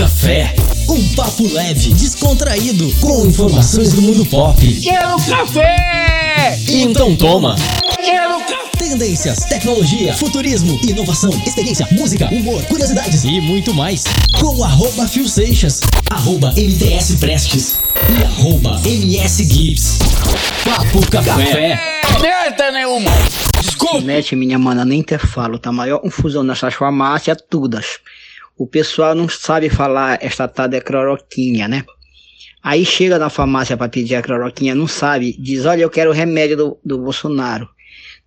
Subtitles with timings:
[0.00, 0.54] Café.
[0.88, 4.80] Um papo leve, descontraído, com informações do mundo pop.
[4.80, 6.58] Quero café!
[6.66, 7.54] Então toma.
[8.02, 8.78] Quero café!
[8.78, 14.04] Tendências, tecnologia, futurismo, inovação, experiência, música, humor, curiosidades e muito mais.
[14.40, 17.78] Com arroba Fio Seixas, arroba MTS Prestes
[18.18, 19.98] e arroba MS Gibbs.
[20.64, 21.78] Papo Café.
[22.22, 23.10] Merda nenhuma!
[23.60, 24.00] Desculpa!
[24.00, 27.98] Mete, minha mana, nem te falo, tá maior confusão nessas farmácias todas.
[28.60, 31.82] O pessoal não sabe falar esta tal de cloroquinha, né?
[32.62, 36.12] Aí chega na farmácia para pedir a cloroquinha, não sabe, diz, olha, eu quero o
[36.12, 37.66] remédio do, do Bolsonaro.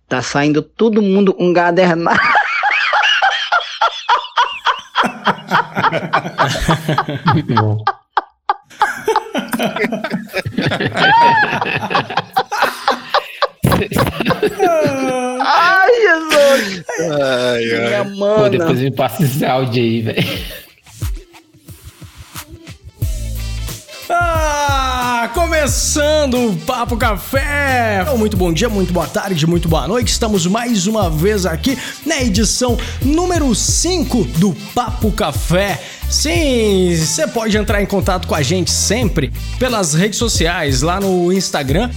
[0.08, 2.18] Tá saindo todo mundo um gadernado.
[15.46, 16.84] Ai, Jesus!
[17.00, 18.04] Ai, Minha ai.
[18.04, 18.50] Pô, mana.
[18.50, 20.44] depois me passa esse áudio aí, velho.
[24.08, 28.00] Ah, começando o Papo Café!
[28.02, 30.08] Então, Muito bom dia, muito boa tarde, muito boa noite.
[30.08, 35.80] Estamos mais uma vez aqui na edição número 5 do Papo Café.
[36.08, 41.32] Sim, você pode entrar em contato com a gente sempre pelas redes sociais, lá no
[41.32, 41.90] Instagram,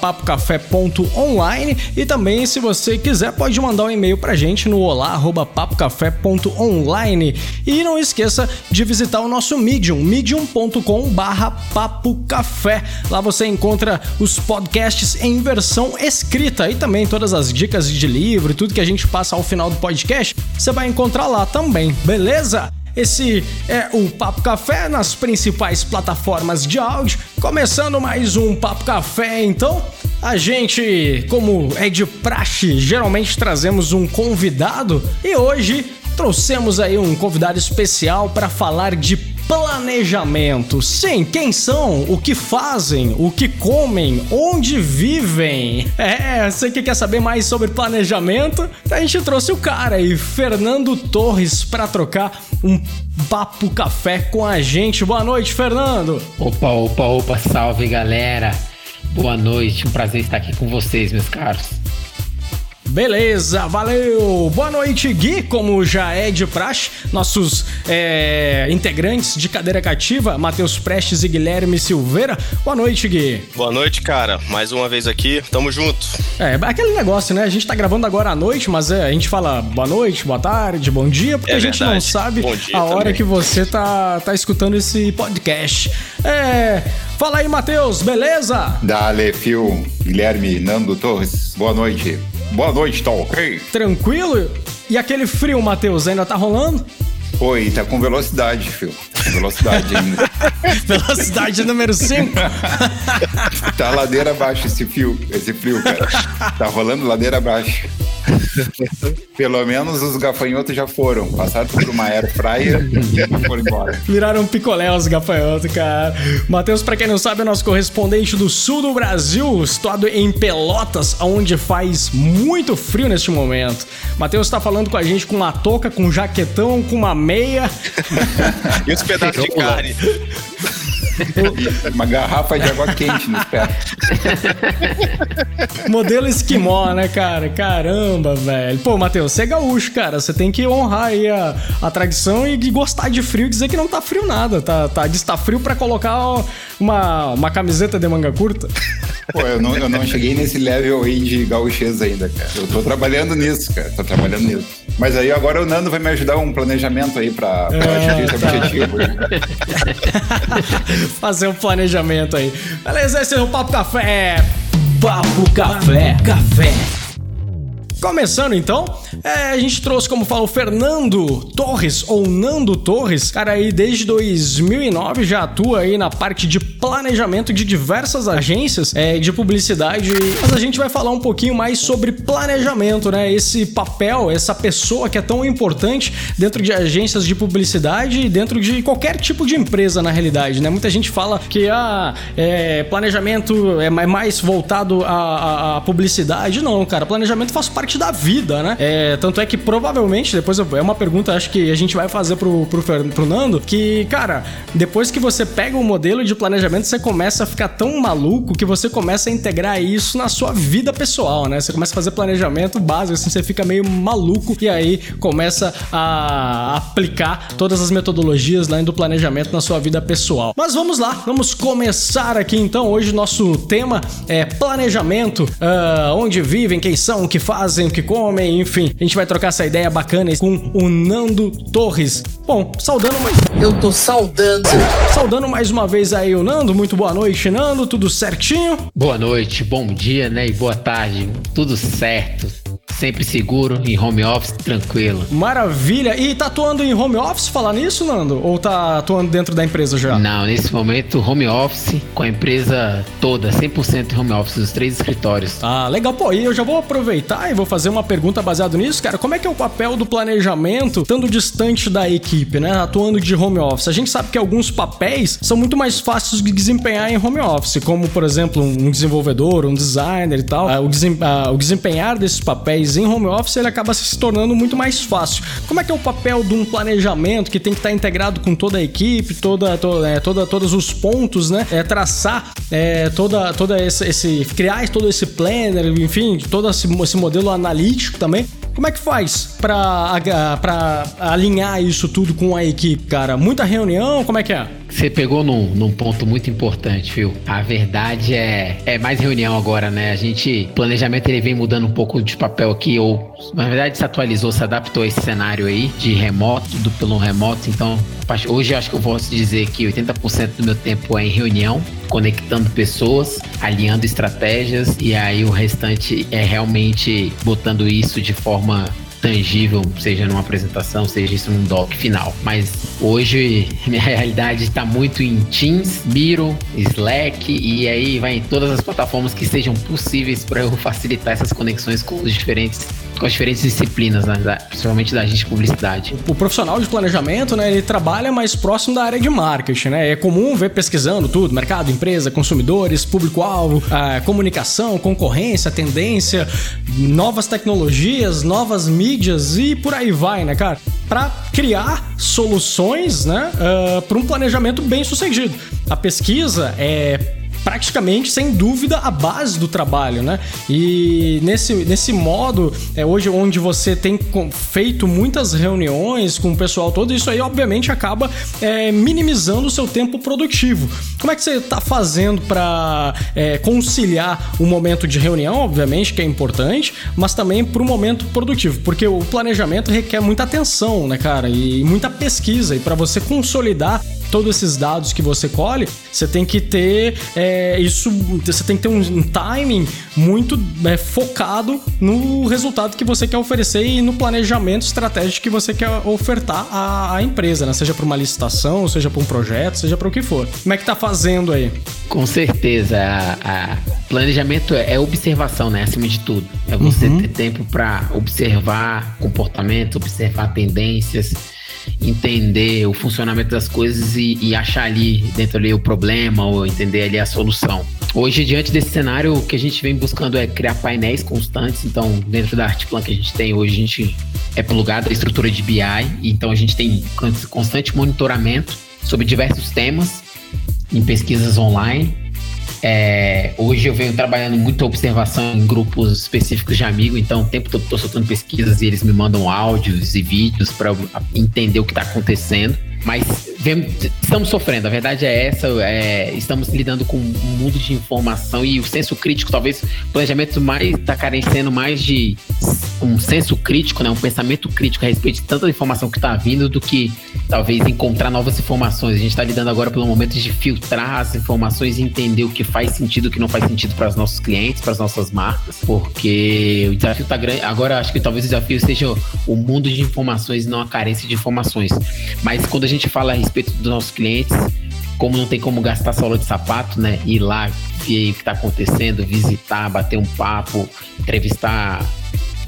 [0.00, 5.20] papocafé.online e também, se você quiser, pode mandar um e-mail pra gente no olá,
[5.54, 7.34] papocafé.online
[7.66, 12.82] e não esqueça de visitar o nosso Medium, medium.com barra papocafé.
[13.10, 18.52] Lá você encontra os podcasts em versão escrita e também todas as dicas de livro
[18.52, 21.92] e tudo que a gente passa ao final do podcast, você vai encontrar lá também,
[22.04, 22.72] beleza?
[22.96, 27.18] Esse é o Papo Café nas principais plataformas de áudio.
[27.40, 29.82] Começando mais um Papo Café, então.
[30.20, 35.84] A gente, como é de praxe, geralmente trazemos um convidado e hoje
[36.16, 39.16] trouxemos aí um convidado especial para falar de
[39.50, 40.80] planejamento.
[40.80, 45.88] Sim, quem são, o que fazem, o que comem, onde vivem.
[46.00, 48.68] É, você que quer saber mais sobre planejamento?
[48.90, 52.80] A gente trouxe o cara aí, Fernando Torres, para trocar um
[53.28, 55.04] papo café com a gente.
[55.04, 56.22] Boa noite, Fernando.
[56.38, 58.56] Opa, opa, opa, salve galera.
[59.12, 61.70] Boa noite, um prazer estar aqui com vocês, meus caros.
[62.90, 64.50] Beleza, valeu!
[64.52, 70.76] Boa noite, Gui, como já é de praxe, nossos é, integrantes de cadeira cativa, Matheus
[70.76, 72.36] Prestes e Guilherme Silveira.
[72.64, 73.42] Boa noite, Gui.
[73.54, 74.40] Boa noite, cara.
[74.48, 75.40] Mais uma vez aqui.
[75.52, 76.04] Tamo junto.
[76.36, 77.44] É, aquele negócio, né?
[77.44, 80.40] A gente tá gravando agora à noite, mas é, a gente fala boa noite, boa
[80.40, 82.04] tarde, bom dia, porque É a gente não verdade.
[82.10, 83.14] sabe Bom dia a hora também.
[83.14, 85.92] que você tá, tá escutando esse podcast.
[86.24, 86.82] É.
[87.16, 88.78] Fala aí, Matheus, beleza?
[88.82, 92.18] Dale, Fio, Guilherme, Nando Torres, boa noite.
[92.52, 93.60] Boa noite, tá ok?
[93.72, 94.50] Tranquilo?
[94.88, 96.84] E aquele frio, Matheus, ainda tá rolando?
[97.40, 98.92] Oi, tá com velocidade, Fio.
[99.32, 100.28] Velocidade ainda.
[100.84, 102.32] Velocidade número 5.
[103.78, 106.08] tá ladeira abaixo esse fio, esse frio, cara.
[106.58, 107.88] Tá rolando ladeira abaixo.
[109.36, 111.30] Pelo menos os gafanhotos já foram.
[111.32, 113.92] Passaram por uma air fryer e foram embora.
[114.06, 116.14] Viraram picolé os gafanhotos, cara.
[116.48, 121.16] Matheus, pra quem não sabe, é nosso correspondente do sul do Brasil, situado em Pelotas,
[121.20, 123.86] onde faz muito frio neste momento.
[124.18, 127.70] Matheus tá falando com a gente com uma touca, com um jaquetão, com uma meia.
[128.86, 129.94] E os pedaços de carne.
[131.94, 133.68] Uma garrafa de água quente nos pés.
[135.88, 137.48] Modelo esquimó, né, cara?
[137.50, 138.78] Caramba, velho.
[138.78, 140.20] Pô, Matheus, você é gaúcho, cara.
[140.20, 143.76] Você tem que honrar aí a, a tradição e gostar de frio e dizer que
[143.76, 144.60] não tá frio nada.
[144.60, 146.44] Tá, tá, diz tá frio pra colocar
[146.78, 148.68] uma, uma camiseta de manga curta.
[149.32, 152.50] Pô, eu não, eu não cheguei nesse level aí de gauchês ainda, cara.
[152.56, 153.90] Eu tô trabalhando nisso, cara.
[153.90, 154.66] Tô trabalhando nisso.
[154.98, 158.24] Mas aí agora o Nando vai me ajudar um planejamento aí pra, pra É, atingir
[158.24, 158.48] esse tá.
[158.54, 158.96] objetivo.
[161.10, 162.52] Fazer um planejamento aí.
[162.84, 164.36] Beleza, esse é o Papo Café.
[165.00, 166.16] Papo Café.
[166.24, 167.09] Café.
[168.00, 168.84] Começando então,
[169.22, 173.30] é, a gente trouxe, como fala, o Fernando Torres, ou Nando Torres.
[173.30, 179.18] Cara, aí desde 2009 já atua aí na parte de planejamento de diversas agências é,
[179.18, 180.12] de publicidade.
[180.40, 183.30] Mas a gente vai falar um pouquinho mais sobre planejamento, né?
[183.32, 188.60] Esse papel, essa pessoa que é tão importante dentro de agências de publicidade e dentro
[188.60, 190.70] de qualquer tipo de empresa, na realidade, né?
[190.70, 196.62] Muita gente fala que ah, é, planejamento é mais voltado à, à- publicidade.
[196.62, 198.76] Não, cara, planejamento faz parte parte da vida, né?
[198.78, 202.08] É, tanto é que provavelmente, depois eu, é uma pergunta, acho que a gente vai
[202.08, 204.44] fazer pro, pro, pro Nando, que, cara,
[204.74, 208.56] depois que você pega o um modelo de planejamento, você começa a ficar tão maluco
[208.56, 211.60] que você começa a integrar isso na sua vida pessoal, né?
[211.60, 216.76] Você começa a fazer planejamento básico, assim, você fica meio maluco e aí começa a
[216.76, 220.54] aplicar todas as metodologias né, do planejamento na sua vida pessoal.
[220.56, 222.88] Mas vamos lá, vamos começar aqui então.
[222.88, 228.02] Hoje nosso tema é planejamento, uh, onde vivem, quem são, o que fazem, o que
[228.02, 228.94] comem, enfim.
[228.98, 232.22] A gente vai trocar essa ideia bacana com o Nando Torres.
[232.46, 233.36] Bom, saudando mais.
[233.60, 234.68] Eu tô saudando.
[235.14, 236.74] Saudando mais uma vez aí o Nando.
[236.74, 237.86] Muito boa noite, Nando.
[237.86, 238.76] Tudo certinho?
[238.94, 240.46] Boa noite, bom dia, né?
[240.46, 241.28] E boa tarde.
[241.54, 242.69] Tudo certo
[243.00, 245.24] sempre seguro, em home office, tranquilo.
[245.30, 246.20] Maravilha.
[246.20, 248.40] E tá atuando em home office, falar nisso, Nando?
[248.44, 250.18] Ou tá atuando dentro da empresa já?
[250.18, 255.58] Não, nesse momento, home office, com a empresa toda, 100% home office, os três escritórios.
[255.62, 256.12] Ah, legal.
[256.12, 259.16] Pô, e eu já vou aproveitar e vou fazer uma pergunta baseada nisso, cara.
[259.16, 262.72] Como é que é o papel do planejamento, estando distante da equipe, né?
[262.72, 263.88] Atuando de home office.
[263.88, 267.82] A gente sabe que alguns papéis são muito mais fáceis de desempenhar em home office,
[267.82, 270.68] como, por exemplo, um desenvolvedor, um designer e tal.
[270.68, 270.80] Ah,
[271.20, 275.44] ah, o desempenhar desses papéis em home office ele acaba se tornando muito mais fácil.
[275.66, 278.54] Como é que é o papel de um planejamento que tem que estar integrado com
[278.54, 281.66] toda a equipe, toda, toda, é, toda todos os pontos, né?
[281.70, 287.16] É, traçar é, toda, toda esse, esse, criar todo esse planner, enfim, todo esse, esse
[287.16, 288.46] modelo analítico também.
[288.74, 293.36] Como é que faz para alinhar isso tudo com a equipe, cara?
[293.36, 294.24] Muita reunião?
[294.24, 294.79] Como é que é?
[294.90, 297.32] Você pegou num, num, ponto muito importante, viu?
[297.46, 300.12] A verdade é, é mais reunião agora, né?
[300.12, 304.04] A gente, planejamento ele vem mudando um pouco de papel aqui, ou na verdade se
[304.04, 307.70] atualizou, se adaptou a esse cenário aí de remoto, do pelo remoto.
[307.70, 307.98] Então,
[308.48, 312.68] hoje acho que eu posso dizer que 80% do meu tempo é em reunião, conectando
[312.70, 318.84] pessoas, alinhando estratégias, e aí o restante é realmente botando isso de forma
[319.20, 322.34] tangível, seja numa apresentação, seja isso num doc final.
[322.42, 328.70] Mas hoje minha realidade está muito em Teams, Miro, Slack e aí vai em todas
[328.70, 332.86] as plataformas que sejam possíveis para eu facilitar essas conexões com os diferentes
[333.18, 336.14] com as diferentes disciplinas, né, da, principalmente da gente de publicidade.
[336.26, 340.12] O profissional de planejamento, né, ele trabalha mais próximo da área de marketing, né?
[340.12, 343.82] É comum ver pesquisando tudo, mercado, empresa, consumidores, público-alvo,
[344.24, 346.48] comunicação, concorrência, tendência,
[346.96, 349.09] novas tecnologias, novas mídias
[349.58, 350.78] e por aí vai, né, cara?
[351.08, 355.54] Para criar soluções, né, uh, ah, para um planejamento bem sucedido.
[355.88, 360.40] A pesquisa é praticamente, sem dúvida, a base do trabalho, né?
[360.68, 364.18] E nesse, nesse modo, é hoje onde você tem
[364.50, 368.30] feito muitas reuniões com o pessoal todo, isso aí obviamente acaba
[368.60, 370.88] é, minimizando o seu tempo produtivo.
[371.20, 376.22] Como é que você está fazendo para é, conciliar o momento de reunião, obviamente, que
[376.22, 378.80] é importante, mas também para o momento produtivo?
[378.80, 381.48] Porque o planejamento requer muita atenção, né, cara?
[381.48, 382.74] E muita pesquisa.
[382.74, 387.78] E para você consolidar todos esses dados que você colhe, você tem que ter é,
[387.80, 388.10] isso,
[388.44, 389.86] você tem que ter um timing
[390.16, 395.74] muito é, focado no resultado que você quer oferecer e no planejamento estratégico que você
[395.74, 397.72] quer ofertar à, à empresa, né?
[397.72, 400.46] Seja para uma licitação, seja para um projeto, seja para o que for.
[400.62, 401.70] Como é que tá fazendo aí?
[402.08, 403.78] Com certeza, a, a
[404.08, 405.82] planejamento é observação, né?
[405.82, 407.20] Acima de tudo, é você uhum.
[407.22, 411.34] ter tempo para observar comportamento, observar tendências
[412.00, 417.02] entender o funcionamento das coisas e, e achar ali dentro ali o problema ou entender
[417.02, 417.84] ali a solução.
[418.12, 421.84] Hoje, diante desse cenário, o que a gente vem buscando é criar painéis constantes.
[421.84, 424.16] Então, dentro da Artplan que a gente tem hoje, a gente
[424.56, 425.80] é plugado a estrutura de BI.
[426.22, 427.04] Então, a gente tem
[427.48, 430.24] constante monitoramento sobre diversos temas
[430.92, 432.29] em pesquisas online
[432.82, 437.70] é, hoje eu venho trabalhando muito observação em grupos específicos de amigos, então o tempo
[437.70, 440.94] todo estou soltando pesquisas e eles me mandam áudios e vídeos para
[441.34, 442.76] entender o que está acontecendo.
[443.04, 443.24] Mas
[444.22, 445.66] estamos sofrendo, a verdade é essa.
[445.82, 450.60] É, estamos lidando com um mundo de informação e o senso crítico, talvez o planejamento
[450.60, 452.36] mais está carecendo mais de
[453.02, 456.68] um senso crítico, né, um pensamento crítico a respeito de tanta informação que está vindo
[456.68, 457.12] do que
[457.48, 459.16] talvez encontrar novas informações.
[459.16, 462.62] A gente está lidando agora pelo momento de filtrar as informações e entender o que
[462.62, 465.78] faz sentido o que não faz sentido para os nossos clientes, para as nossas marcas,
[465.86, 467.62] porque o desafio está grande.
[467.62, 469.14] Agora acho que talvez o desafio seja
[469.46, 471.90] o mundo de informações não a carência de informações.
[472.42, 474.56] Mas quando a gente fala a respeito dos nossos clientes,
[475.18, 477.18] como não tem como gastar sola de sapato, né?
[477.24, 482.04] Ir lá, ver o que está acontecendo, visitar, bater um papo, entrevistar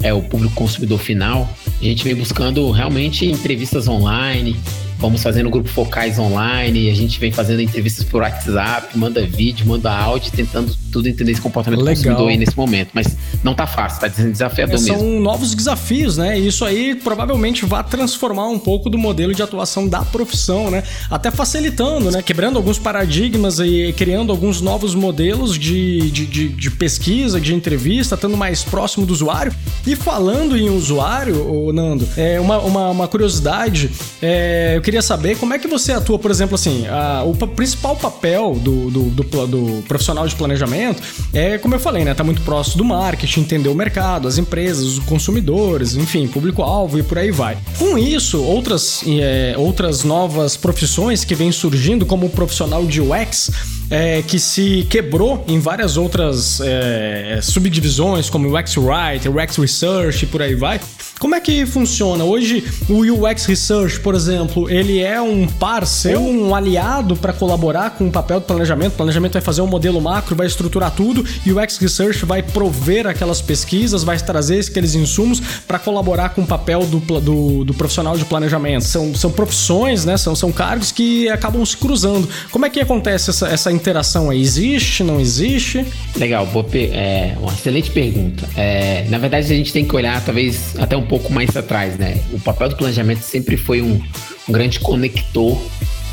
[0.01, 1.49] é, o público consumidor final.
[1.81, 4.55] A gente vem buscando realmente entrevistas online,
[5.03, 9.91] vamos fazendo grupo focais online, a gente vem fazendo entrevistas por WhatsApp, manda vídeo, manda
[9.93, 11.97] áudio, tentando tudo entender esse comportamento do Legal.
[11.97, 12.91] consumidor aí nesse momento.
[12.93, 15.19] Mas não tá fácil, tá desafiador É, são mesmo.
[15.19, 16.39] novos desafios, né?
[16.39, 20.83] E isso aí provavelmente vai transformar um pouco do modelo de atuação da profissão, né?
[21.09, 22.21] Até facilitando, né?
[22.21, 28.15] Quebrando alguns paradigmas e criando alguns novos modelos de, de, de, de pesquisa, de entrevista,
[28.15, 29.53] estando mais próximo do usuário.
[29.85, 33.89] E falando em usuário, ô Nando, é uma, uma, uma curiosidade,
[34.21, 37.47] é, eu queria saber como é que você atua, por exemplo, assim, a- o pa-
[37.47, 41.01] principal papel do, do, do do profissional de planejamento
[41.33, 42.13] é, como eu falei, né?
[42.13, 47.03] Tá muito próximo do marketing, entender o mercado, as empresas, os consumidores, enfim, público-alvo e
[47.03, 47.57] por aí vai.
[47.79, 53.49] Com isso, outras, é, outras novas profissões que vêm surgindo, como o profissional de UX,
[53.89, 60.27] é, que se quebrou em várias outras é, subdivisões, como UX Writer, UX Research e
[60.27, 60.79] por aí vai.
[61.19, 62.23] Como é que funciona?
[62.23, 68.07] Hoje, o UX Research, por exemplo, ele é um parceiro, um aliado para colaborar com
[68.07, 68.93] o papel do planejamento.
[68.93, 72.43] O planejamento vai fazer um modelo macro, vai estruturar tudo, e o UX Research vai
[72.43, 77.73] prover aquelas pesquisas, vai trazer aqueles insumos para colaborar com o papel do, do, do
[77.73, 78.83] profissional de planejamento.
[78.83, 80.17] São, são profissões, né?
[80.17, 82.27] São, são cargos que acabam se cruzando.
[82.51, 84.31] Como é que acontece essa, essa interação?
[84.31, 85.85] Existe, não existe?
[86.15, 88.47] Legal, boa é uma excelente pergunta.
[88.55, 92.21] É, na verdade, a gente tem que olhar talvez até um pouco mais atrás, né?
[92.31, 94.01] O papel do planejamento sempre foi um,
[94.47, 95.57] um grande conector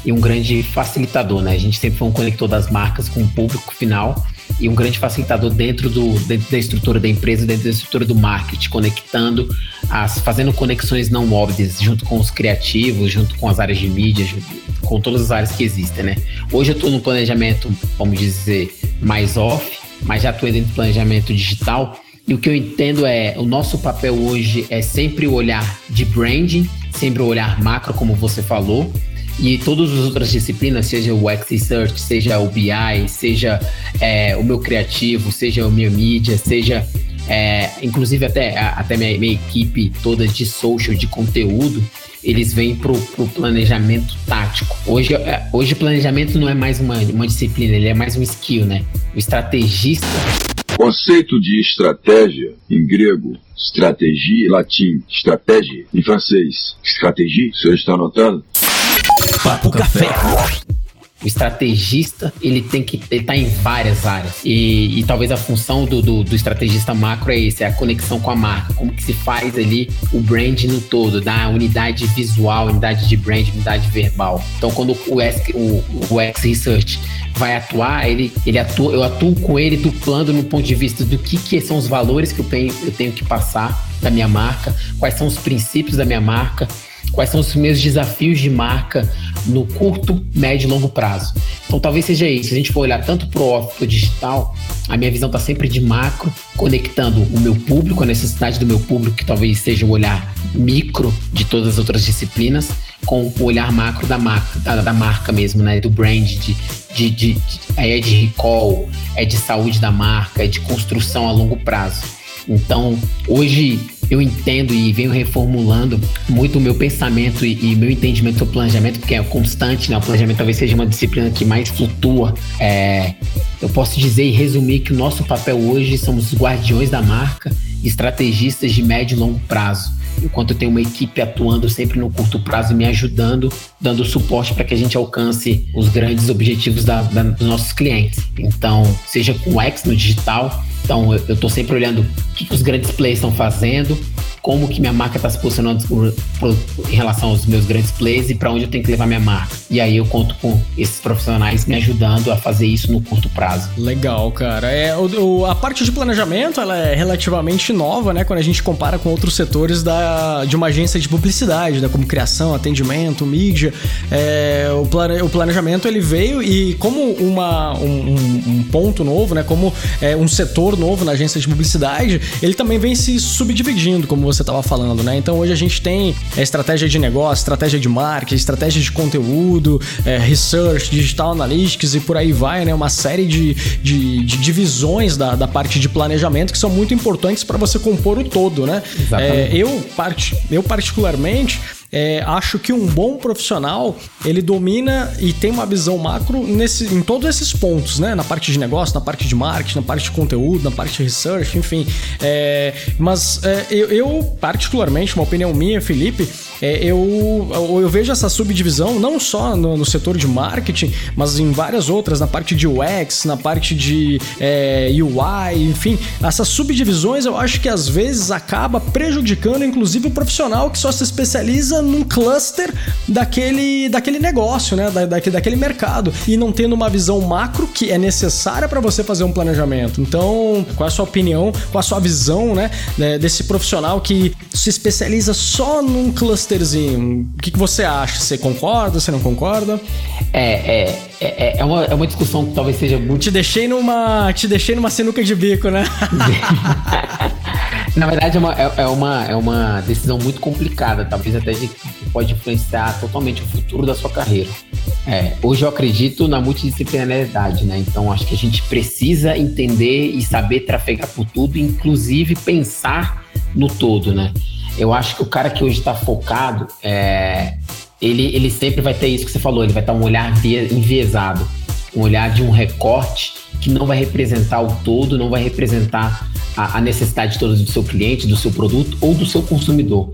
[0.05, 1.53] e um grande facilitador, né?
[1.53, 4.27] A gente sempre foi um conector das marcas com o público final
[4.59, 8.15] e um grande facilitador dentro, do, dentro da estrutura da empresa, dentro da estrutura do
[8.15, 9.49] marketing, conectando,
[9.91, 14.25] as, fazendo conexões não óbvias junto com os criativos, junto com as áreas de mídia,
[14.25, 14.47] junto
[14.83, 16.17] com todas as áreas que existem, né?
[16.53, 21.35] Hoje eu estou no planejamento, vamos dizer, mais off, mas já atuei dentro do planejamento
[21.35, 22.01] digital.
[22.27, 26.05] E o que eu entendo é, o nosso papel hoje é sempre o olhar de
[26.05, 28.93] branding, sempre o olhar macro, como você falou,
[29.41, 32.71] e todas as outras disciplinas, seja o X Research, seja o BI,
[33.09, 33.59] seja
[34.01, 36.87] é, o meu criativo, seja o meu mídia, seja
[37.31, 41.83] é, inclusive até, a- até minha, minha equipe toda de social, de conteúdo,
[42.23, 44.77] eles vêm pro, pro planejamento tático.
[44.85, 48.23] Hoje, é, hoje o planejamento não é mais uma, uma disciplina, ele é mais um
[48.23, 48.85] skill, né?
[49.15, 50.07] O estrategista
[50.77, 57.93] Conceito de estratégia, em grego, estratégia, em latim, estratégia, em francês, estratégie, o senhor está
[57.95, 58.43] anotando?
[59.43, 60.07] Papo Café.
[61.23, 64.37] O estrategista, ele tem que estar em várias áreas.
[64.45, 68.19] E, e talvez a função do, do, do estrategista macro é esse, é a conexão
[68.21, 68.73] com a marca.
[68.75, 73.49] Como que se faz ali o brand no todo, da unidade visual, unidade de brand,
[73.49, 74.43] unidade verbal.
[74.57, 77.01] Então, quando o X, o, o X Research
[77.37, 81.19] vai atuar, ele, ele atua, eu atuo com ele duplando no ponto de vista do
[81.19, 84.75] que, que são os valores que eu tenho, eu tenho que passar da minha marca,
[84.99, 86.67] quais são os princípios da minha marca,
[87.21, 89.07] quais são os meus desafios de marca
[89.45, 91.35] no curto, médio e longo prazo.
[91.67, 92.49] Então talvez seja isso.
[92.49, 94.55] Se a gente for olhar tanto pro off pro digital,
[94.89, 98.81] a minha visão está sempre de macro, conectando o meu público, a necessidade do meu
[98.81, 102.71] público, que talvez seja o olhar micro de todas as outras disciplinas,
[103.05, 105.79] com o olhar macro da marca, da, da marca mesmo, né?
[105.79, 106.57] Do brand, de,
[106.95, 107.37] de, de,
[107.77, 112.01] é de recall, é de saúde da marca, é de construção a longo prazo.
[112.49, 112.99] Então,
[113.29, 113.79] hoje
[114.11, 118.99] eu entendo e venho reformulando muito o meu pensamento e, e meu entendimento sobre planejamento,
[118.99, 119.97] porque é constante, né?
[119.97, 122.35] O planejamento talvez seja uma disciplina que mais flutua.
[122.59, 123.15] É,
[123.63, 127.55] eu posso dizer e resumir que o nosso papel hoje somos os guardiões da marca,
[127.85, 130.00] estrategistas de médio e longo prazo.
[130.23, 133.51] Enquanto eu tenho uma equipe atuando sempre no curto prazo me ajudando,
[133.81, 138.21] dando suporte para que a gente alcance os grandes objetivos da- da- dos nossos clientes.
[138.39, 142.55] Então, seja com o X no digital, então eu estou sempre olhando o que, que
[142.55, 143.99] os grandes players estão fazendo,
[144.43, 146.57] como que minha marca está se posicionando pro- pro-
[146.91, 149.55] em relação aos meus grandes players e para onde eu tenho que levar minha marca.
[149.71, 153.69] E aí eu conto com esses profissionais me ajudando a fazer isso no curto prazo.
[153.77, 154.71] Legal, cara.
[154.71, 158.25] É, o- a parte de planejamento ela é relativamente nova, né?
[158.25, 160.00] Quando a gente compara com outros setores da,
[160.47, 161.89] de uma agência de publicidade, né?
[161.89, 163.73] Como criação, atendimento, mídia.
[164.11, 168.15] É, o, plane, o planejamento ele veio e como uma, um,
[168.47, 169.43] um- ponto novo, né?
[169.43, 174.23] Como é, um setor novo na agência de publicidade, ele também vem se subdividindo, como
[174.23, 175.17] você estava falando, né?
[175.17, 179.81] Então hoje a gente tem é, estratégia de negócio, estratégia de marketing, estratégia de conteúdo,
[180.05, 182.75] é, research, digital analytics e por aí vai, né?
[182.75, 187.43] Uma série de, de, de divisões da, da parte de planejamento que são muito importantes
[187.45, 188.83] para você compor o todo, né?
[189.13, 191.61] É, eu, part, eu particularmente
[191.93, 197.03] é, acho que um bom profissional ele domina e tem uma visão macro nesse, em
[197.03, 198.15] todos esses pontos, né?
[198.15, 201.03] Na parte de negócio, na parte de marketing, na parte de conteúdo, na parte de
[201.03, 201.87] research, enfim.
[202.21, 206.29] É, mas é, eu, eu, particularmente, uma opinião minha, Felipe,
[206.63, 207.49] é, eu,
[207.81, 212.21] eu vejo essa subdivisão não só no, no, setor de marketing, mas em várias outras,
[212.21, 217.69] na parte de UX, na parte de é, UI, enfim, essas subdivisões eu acho que
[217.69, 222.73] às vezes acaba prejudicando inclusive o profissional que só se especializa num cluster
[223.09, 224.91] daquele, daquele negócio, né?
[224.91, 229.25] Da, daquele mercado e não tendo uma visão macro que é necessária para você fazer
[229.25, 230.01] um planejamento.
[230.01, 234.01] Então, qual é a sua opinião, qual é a sua visão, né, né desse profissional
[234.01, 237.29] que se especializa só num clusterzinho?
[237.35, 238.21] O que, que você acha?
[238.21, 239.01] Você concorda?
[239.01, 239.81] Você não concorda?
[240.33, 243.23] É, é, é, é, uma, é uma discussão que talvez seja muito.
[243.23, 244.33] Te deixei numa.
[244.33, 245.85] Te deixei numa sinuca de bico, né?
[247.97, 251.69] Na verdade, é uma, é, é, uma, é uma decisão muito complicada, talvez até de,
[252.13, 254.49] pode influenciar totalmente o futuro da sua carreira.
[255.07, 257.79] É, hoje eu acredito na multidisciplinaridade, né?
[257.79, 263.25] Então acho que a gente precisa entender e saber trafegar por tudo, inclusive pensar
[263.55, 264.33] no todo, né?
[264.79, 267.55] Eu acho que o cara que hoje está focado, é,
[268.01, 271.47] ele, ele sempre vai ter isso que você falou, ele vai estar um olhar enviesado,
[271.95, 276.27] um olhar de um recorte que não vai representar o todo, não vai representar
[276.57, 280.11] a, a necessidade toda do seu cliente, do seu produto ou do seu consumidor.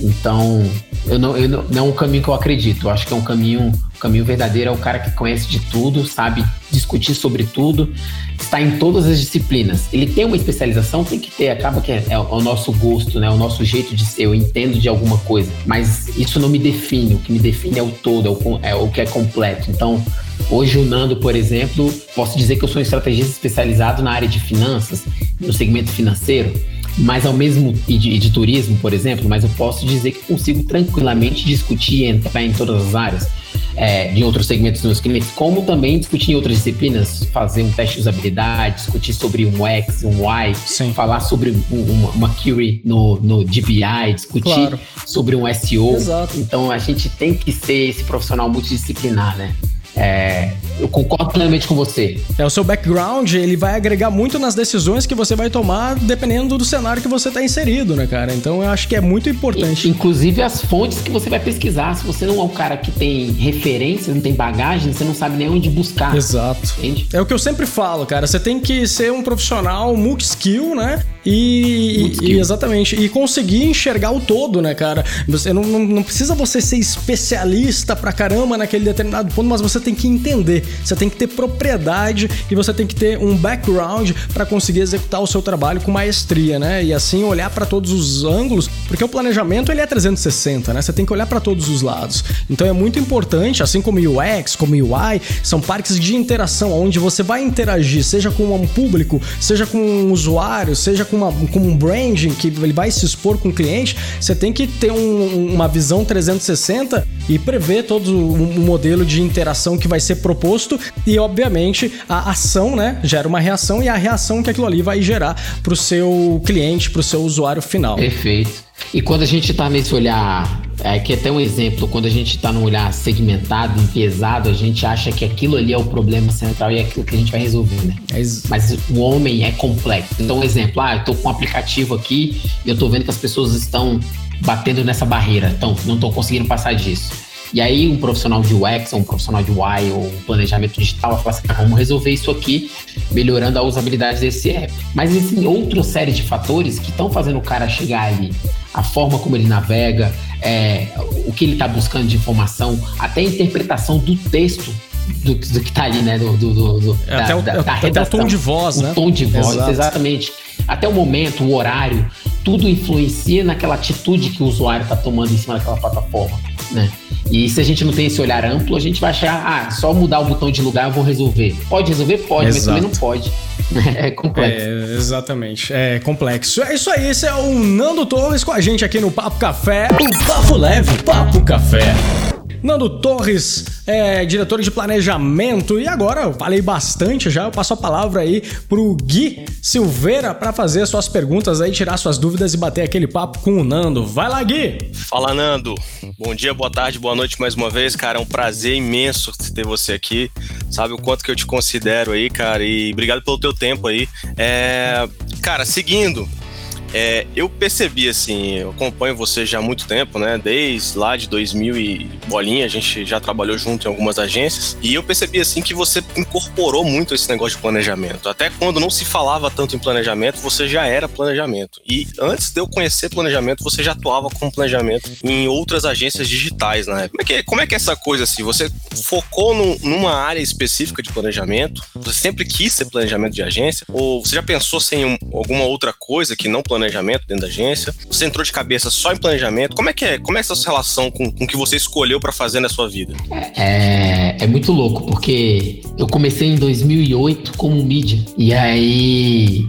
[0.00, 0.68] Então,
[1.06, 2.86] eu não, eu não, não é um caminho que eu acredito.
[2.86, 5.58] Eu acho que é um caminho, o caminho verdadeiro é o cara que conhece de
[5.58, 7.92] tudo, sabe discutir sobre tudo,
[8.40, 9.86] está em todas as disciplinas.
[9.92, 13.28] Ele tem uma especialização, tem que ter, acaba que é, é o nosso gosto, né?
[13.28, 14.22] O nosso jeito de ser.
[14.22, 17.14] Eu entendo de alguma coisa, mas isso não me define.
[17.14, 19.70] O que me define é o todo, é o, é o que é completo.
[19.70, 20.02] Então,
[20.50, 24.28] Hoje o Nando, por exemplo, posso dizer que eu sou um estrategista especializado na área
[24.28, 25.04] de finanças,
[25.38, 26.54] no segmento financeiro,
[26.96, 30.62] mas ao mesmo e de, de, turismo, por exemplo, mas eu posso dizer que consigo
[30.62, 33.28] tranquilamente discutir e entrar em todas as áreas
[33.78, 37.70] é, de outros segmentos dos meus clientes, como também discutir em outras disciplinas, fazer um
[37.70, 40.92] teste de usabilidade, discutir sobre um X, um Y, Sim.
[40.92, 44.80] falar sobre um, uma, uma query no, no DBI, discutir claro.
[45.06, 45.94] sobre um SEO.
[45.94, 46.36] Exato.
[46.38, 49.54] Então a gente tem que ser esse profissional multidisciplinar, né?
[49.96, 52.20] É, eu concordo plenamente com você.
[52.38, 56.56] É, o seu background, ele vai agregar muito nas decisões que você vai tomar, dependendo
[56.56, 58.32] do cenário que você está inserido, né, cara?
[58.32, 59.88] Então eu acho que é muito importante.
[59.88, 61.94] Inclusive as fontes que você vai pesquisar.
[61.96, 65.36] Se você não é um cara que tem referência, não tem bagagem, você não sabe
[65.36, 66.16] nem onde buscar.
[66.16, 66.74] Exato.
[66.78, 67.08] Entende?
[67.12, 68.26] É o que eu sempre falo, cara.
[68.26, 71.02] Você tem que ser um profissional multi-skill, né?
[71.30, 75.04] E, e, exatamente, e conseguir enxergar o todo, né, cara?
[75.28, 79.78] Você não, não, não, precisa você ser especialista pra caramba naquele determinado ponto, mas você
[79.78, 84.12] tem que entender, você tem que ter propriedade e você tem que ter um background
[84.32, 86.82] para conseguir executar o seu trabalho com maestria, né?
[86.82, 90.80] E assim olhar para todos os ângulos, porque o planejamento ele é 360, né?
[90.80, 92.24] Você tem que olhar para todos os lados.
[92.48, 97.22] Então é muito importante, assim como UX, como UI, são parques de interação onde você
[97.22, 101.76] vai interagir, seja com um público, seja com um usuário, seja com uma, com um
[101.76, 105.68] branding que ele vai se expor com o cliente, você tem que ter um, uma
[105.68, 111.92] visão 360 e prever todo o modelo de interação que vai ser proposto e, obviamente,
[112.08, 115.72] a ação, né, gera uma reação e a reação que aquilo ali vai gerar para
[115.72, 117.96] o seu cliente, para o seu usuário final.
[117.96, 118.67] Perfeito.
[118.92, 122.10] E quando a gente está nesse olhar, é, aqui é até um exemplo, quando a
[122.10, 126.30] gente está num olhar segmentado, pesado, a gente acha que aquilo ali é o problema
[126.30, 127.96] central e é aquilo que a gente vai resolver, né?
[128.12, 130.14] É Mas o homem é complexo.
[130.18, 133.10] Então, um exemplo, ah, eu estou com um aplicativo aqui e eu estou vendo que
[133.10, 134.00] as pessoas estão
[134.40, 137.27] batendo nessa barreira, então não estão conseguindo passar disso.
[137.52, 141.14] E aí um profissional de UX, ou um profissional de UI, ou um planejamento digital
[141.14, 142.70] vai falar assim, ah, vamos resolver isso aqui,
[143.10, 144.72] melhorando a usabilidade desse app.
[144.94, 148.32] Mas existem outra série de fatores que estão fazendo o cara chegar ali.
[148.74, 150.88] A forma como ele navega, é,
[151.26, 154.72] o que ele está buscando de informação, até a interpretação do texto
[155.24, 156.18] do, do que está ali, né?
[156.18, 158.82] Do, do, do é, da, até, o, da, da até o tom de voz, o
[158.82, 158.90] né?
[158.92, 159.70] O tom de voz, Exato.
[159.70, 160.32] exatamente.
[160.66, 162.06] Até o momento, o horário,
[162.44, 166.38] tudo influencia naquela atitude que o usuário está tomando em cima daquela plataforma,
[166.70, 166.90] né?
[167.30, 169.92] E se a gente não tem esse olhar amplo, a gente vai achar, ah, só
[169.92, 171.54] mudar o botão de lugar eu vou resolver.
[171.68, 172.18] Pode resolver?
[172.18, 172.54] Pode, Exato.
[172.54, 173.32] mas também não pode.
[173.96, 174.66] É complexo.
[174.66, 175.72] É, exatamente.
[175.72, 176.62] É complexo.
[176.62, 179.88] É isso aí, esse é o Nando Torres com a gente aqui no Papo Café.
[179.92, 181.94] O Papo Leve, Papo Café.
[182.62, 185.78] Nando Torres, é, diretor de planejamento.
[185.78, 190.52] E agora, eu falei bastante já, eu passo a palavra aí pro Gui Silveira para
[190.52, 194.06] fazer suas perguntas aí, tirar suas dúvidas e bater aquele papo com o Nando.
[194.06, 194.90] Vai lá, Gui!
[194.92, 195.74] Fala, Nando.
[196.18, 198.18] Bom dia, boa tarde, boa noite mais uma vez, cara.
[198.18, 200.30] É um prazer imenso ter você aqui.
[200.70, 204.08] Sabe o quanto que eu te considero aí, cara, e obrigado pelo teu tempo aí.
[204.36, 205.08] É,
[205.40, 206.28] cara, seguindo,
[206.92, 210.38] É, eu percebi, assim, eu acompanho você já há muito tempo, né?
[210.38, 214.76] Desde lá de 2000 e bolinha, a gente já trabalhou junto em algumas agências.
[214.82, 218.28] E eu percebi, assim, que você incorporou muito esse negócio de planejamento.
[218.28, 221.80] Até quando não se falava tanto em planejamento, você já era planejamento.
[221.88, 226.86] E antes de eu conhecer planejamento, você já atuava com planejamento em outras agências digitais,
[226.86, 227.08] né?
[227.08, 228.42] Como é que, como é, que é essa coisa, assim?
[228.42, 228.70] Você
[229.04, 231.82] focou numa área específica de planejamento?
[231.94, 233.86] Você sempre quis ser planejamento de agência?
[233.92, 236.77] Ou você já pensou em um, alguma outra coisa que não planejamento
[237.26, 237.94] dentro da agência?
[238.10, 239.74] Você entrou de cabeça só em planejamento?
[239.74, 240.18] Como é que é?
[240.18, 243.14] Como é essa relação com, com o que você escolheu para fazer na sua vida?
[243.56, 248.24] É, é muito louco, porque eu comecei em 2008 como mídia.
[248.36, 249.68] E aí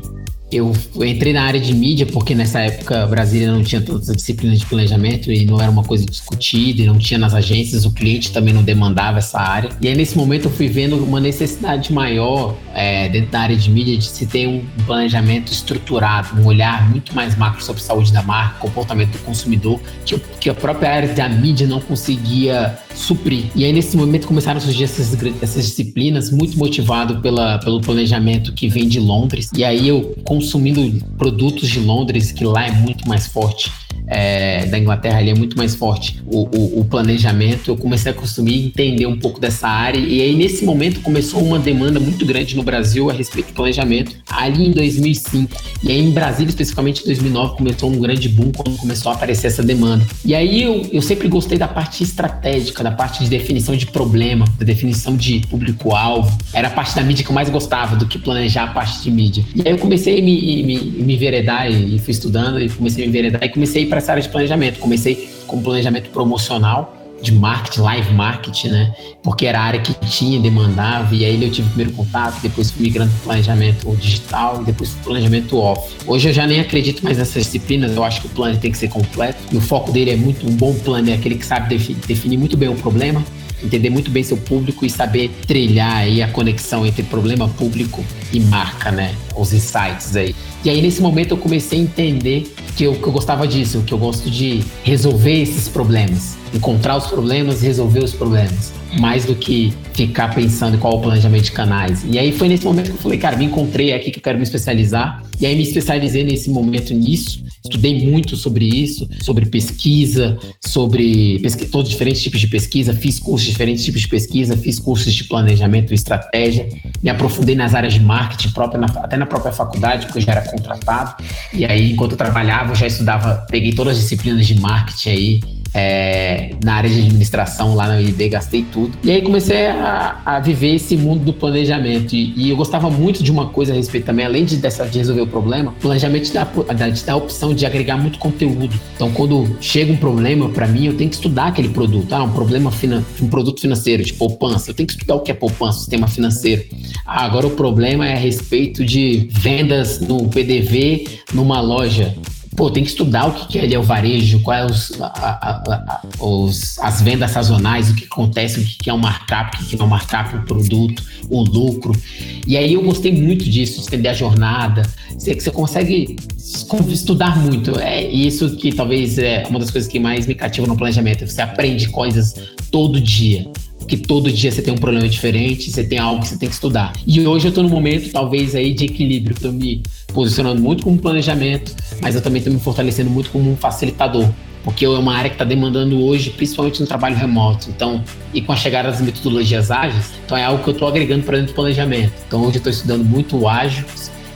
[0.51, 4.59] eu entrei na área de mídia porque nessa época Brasília não tinha todas as disciplinas
[4.59, 8.31] de planejamento e não era uma coisa discutida e não tinha nas agências, o cliente
[8.31, 9.69] também não demandava essa área.
[9.79, 13.69] E aí nesse momento eu fui vendo uma necessidade maior é, dentro da área de
[13.69, 18.23] mídia de se ter um planejamento estruturado, um olhar muito mais macro sobre saúde da
[18.23, 23.45] marca, comportamento do consumidor, que, que a própria área da mídia não conseguia suprir.
[23.55, 28.51] E aí nesse momento começaram a surgir essas, essas disciplinas muito motivado pela, pelo planejamento
[28.53, 29.49] que vem de Londres.
[29.55, 33.69] E aí eu consumindo produtos de Londres, que lá é muito mais forte,
[34.07, 38.15] é, da Inglaterra ali é muito mais forte o, o, o, planejamento, eu comecei a
[38.15, 39.99] consumir entender um pouco dessa área.
[39.99, 44.15] E aí, nesse momento, começou uma demanda muito grande no Brasil a respeito do planejamento,
[44.29, 45.55] ali em 2005.
[45.83, 49.47] E aí, em Brasília, especificamente em 2009, começou um grande boom quando começou a aparecer
[49.47, 50.05] essa demanda.
[50.23, 54.45] E aí, eu, eu sempre gostei da parte estratégica, da parte de definição de problema,
[54.57, 56.35] da definição de público-alvo.
[56.53, 59.11] Era a parte da mídia que eu mais gostava do que planejar a parte de
[59.11, 59.43] mídia.
[59.55, 60.28] E aí, eu comecei a me,
[60.63, 63.89] me, me enveredar e fui estudando e comecei a me enveredar e comecei a ir
[63.89, 64.79] para essa área de planejamento.
[64.79, 68.95] Comecei com planejamento promocional, de marketing, live marketing, né?
[69.21, 72.71] Porque era a área que tinha, demandava, e aí eu tive o primeiro contato, depois
[72.71, 75.95] fui migrando para planejamento digital e depois para planejamento off.
[76.07, 78.77] Hoje eu já nem acredito mais nessas disciplinas, eu acho que o plano tem que
[78.77, 81.77] ser completo, e o foco dele é muito, um bom plano é aquele que sabe
[82.07, 83.23] definir muito bem o problema,
[83.63, 88.39] entender muito bem seu público e saber trilhar aí a conexão entre problema público e
[88.39, 89.15] marca, né?
[89.35, 90.35] Os insights aí.
[90.63, 93.93] E aí, nesse momento, eu comecei a entender que eu, que eu gostava disso, que
[93.93, 99.35] eu gosto de resolver esses problemas, encontrar os problemas e resolver os problemas, mais do
[99.35, 102.03] que ficar pensando qual o planejamento de canais.
[102.05, 104.37] E aí foi nesse momento que eu falei, cara, me encontrei aqui que eu quero
[104.37, 105.23] me especializar.
[105.39, 107.43] E aí me especializei nesse momento nisso.
[107.63, 113.19] Estudei muito sobre isso, sobre pesquisa, sobre pesqui todos os diferentes tipos de pesquisa, fiz
[113.19, 116.67] cursos de diferentes tipos de pesquisa, fiz cursos de planejamento e estratégia,
[117.01, 120.31] me aprofundei nas áreas de marketing própria, na, até na própria faculdade, porque eu já
[120.33, 121.23] era contratado.
[121.53, 125.39] E aí, enquanto eu trabalhava, eu já estudava, peguei todas as disciplinas de marketing aí,
[125.73, 128.97] é, na área de administração lá na UIB, gastei tudo.
[129.03, 132.13] E aí comecei a, a viver esse mundo do planejamento.
[132.13, 134.97] E, e, eu gostava muito de uma coisa a respeito também, além de, dessa, de
[134.97, 138.69] resolver o problema, o planejamento te dá, dá a opção de agregar muito conteúdo.
[138.95, 142.11] Então, quando chega um problema para mim, eu tenho que estudar aquele produto.
[142.13, 142.71] Ah, um problema,
[143.21, 144.71] um produto financeiro, de poupança.
[144.71, 146.63] Eu tenho que estudar o que é poupança, sistema financeiro.
[147.05, 152.15] Ah, agora o problema é a respeito de vendas no PDV numa loja
[152.59, 155.05] pô, tem que estudar o que, é, é o varejo, quais é
[156.81, 159.87] as vendas sazonais, o que acontece, o que, é um markup, o que não é
[159.87, 161.93] um markup, o produto, o lucro.
[162.45, 164.81] E aí eu gostei muito disso, de entender a jornada.
[165.17, 166.17] Você, você consegue
[166.91, 167.79] estudar muito.
[167.79, 171.25] É isso que talvez é uma das coisas que mais me cativa no planejamento.
[171.25, 172.35] Você aprende coisas
[172.69, 173.49] todo dia
[173.89, 176.53] que todo dia você tem um problema diferente, você tem algo que você tem que
[176.53, 176.93] estudar.
[177.07, 179.35] E hoje eu tô no momento, talvez, aí de equilíbrio.
[179.35, 179.81] Tô me
[180.13, 184.29] posicionando muito como planejamento, mas eu também tô me fortalecendo muito como um facilitador.
[184.63, 187.69] Porque é uma área que está demandando hoje, principalmente no trabalho remoto.
[187.69, 191.23] Então, e com a chegada das metodologias ágeis, então é algo que eu estou agregando
[191.23, 192.13] para dentro do planejamento.
[192.27, 193.83] Então, hoje eu estou estudando muito o ágil,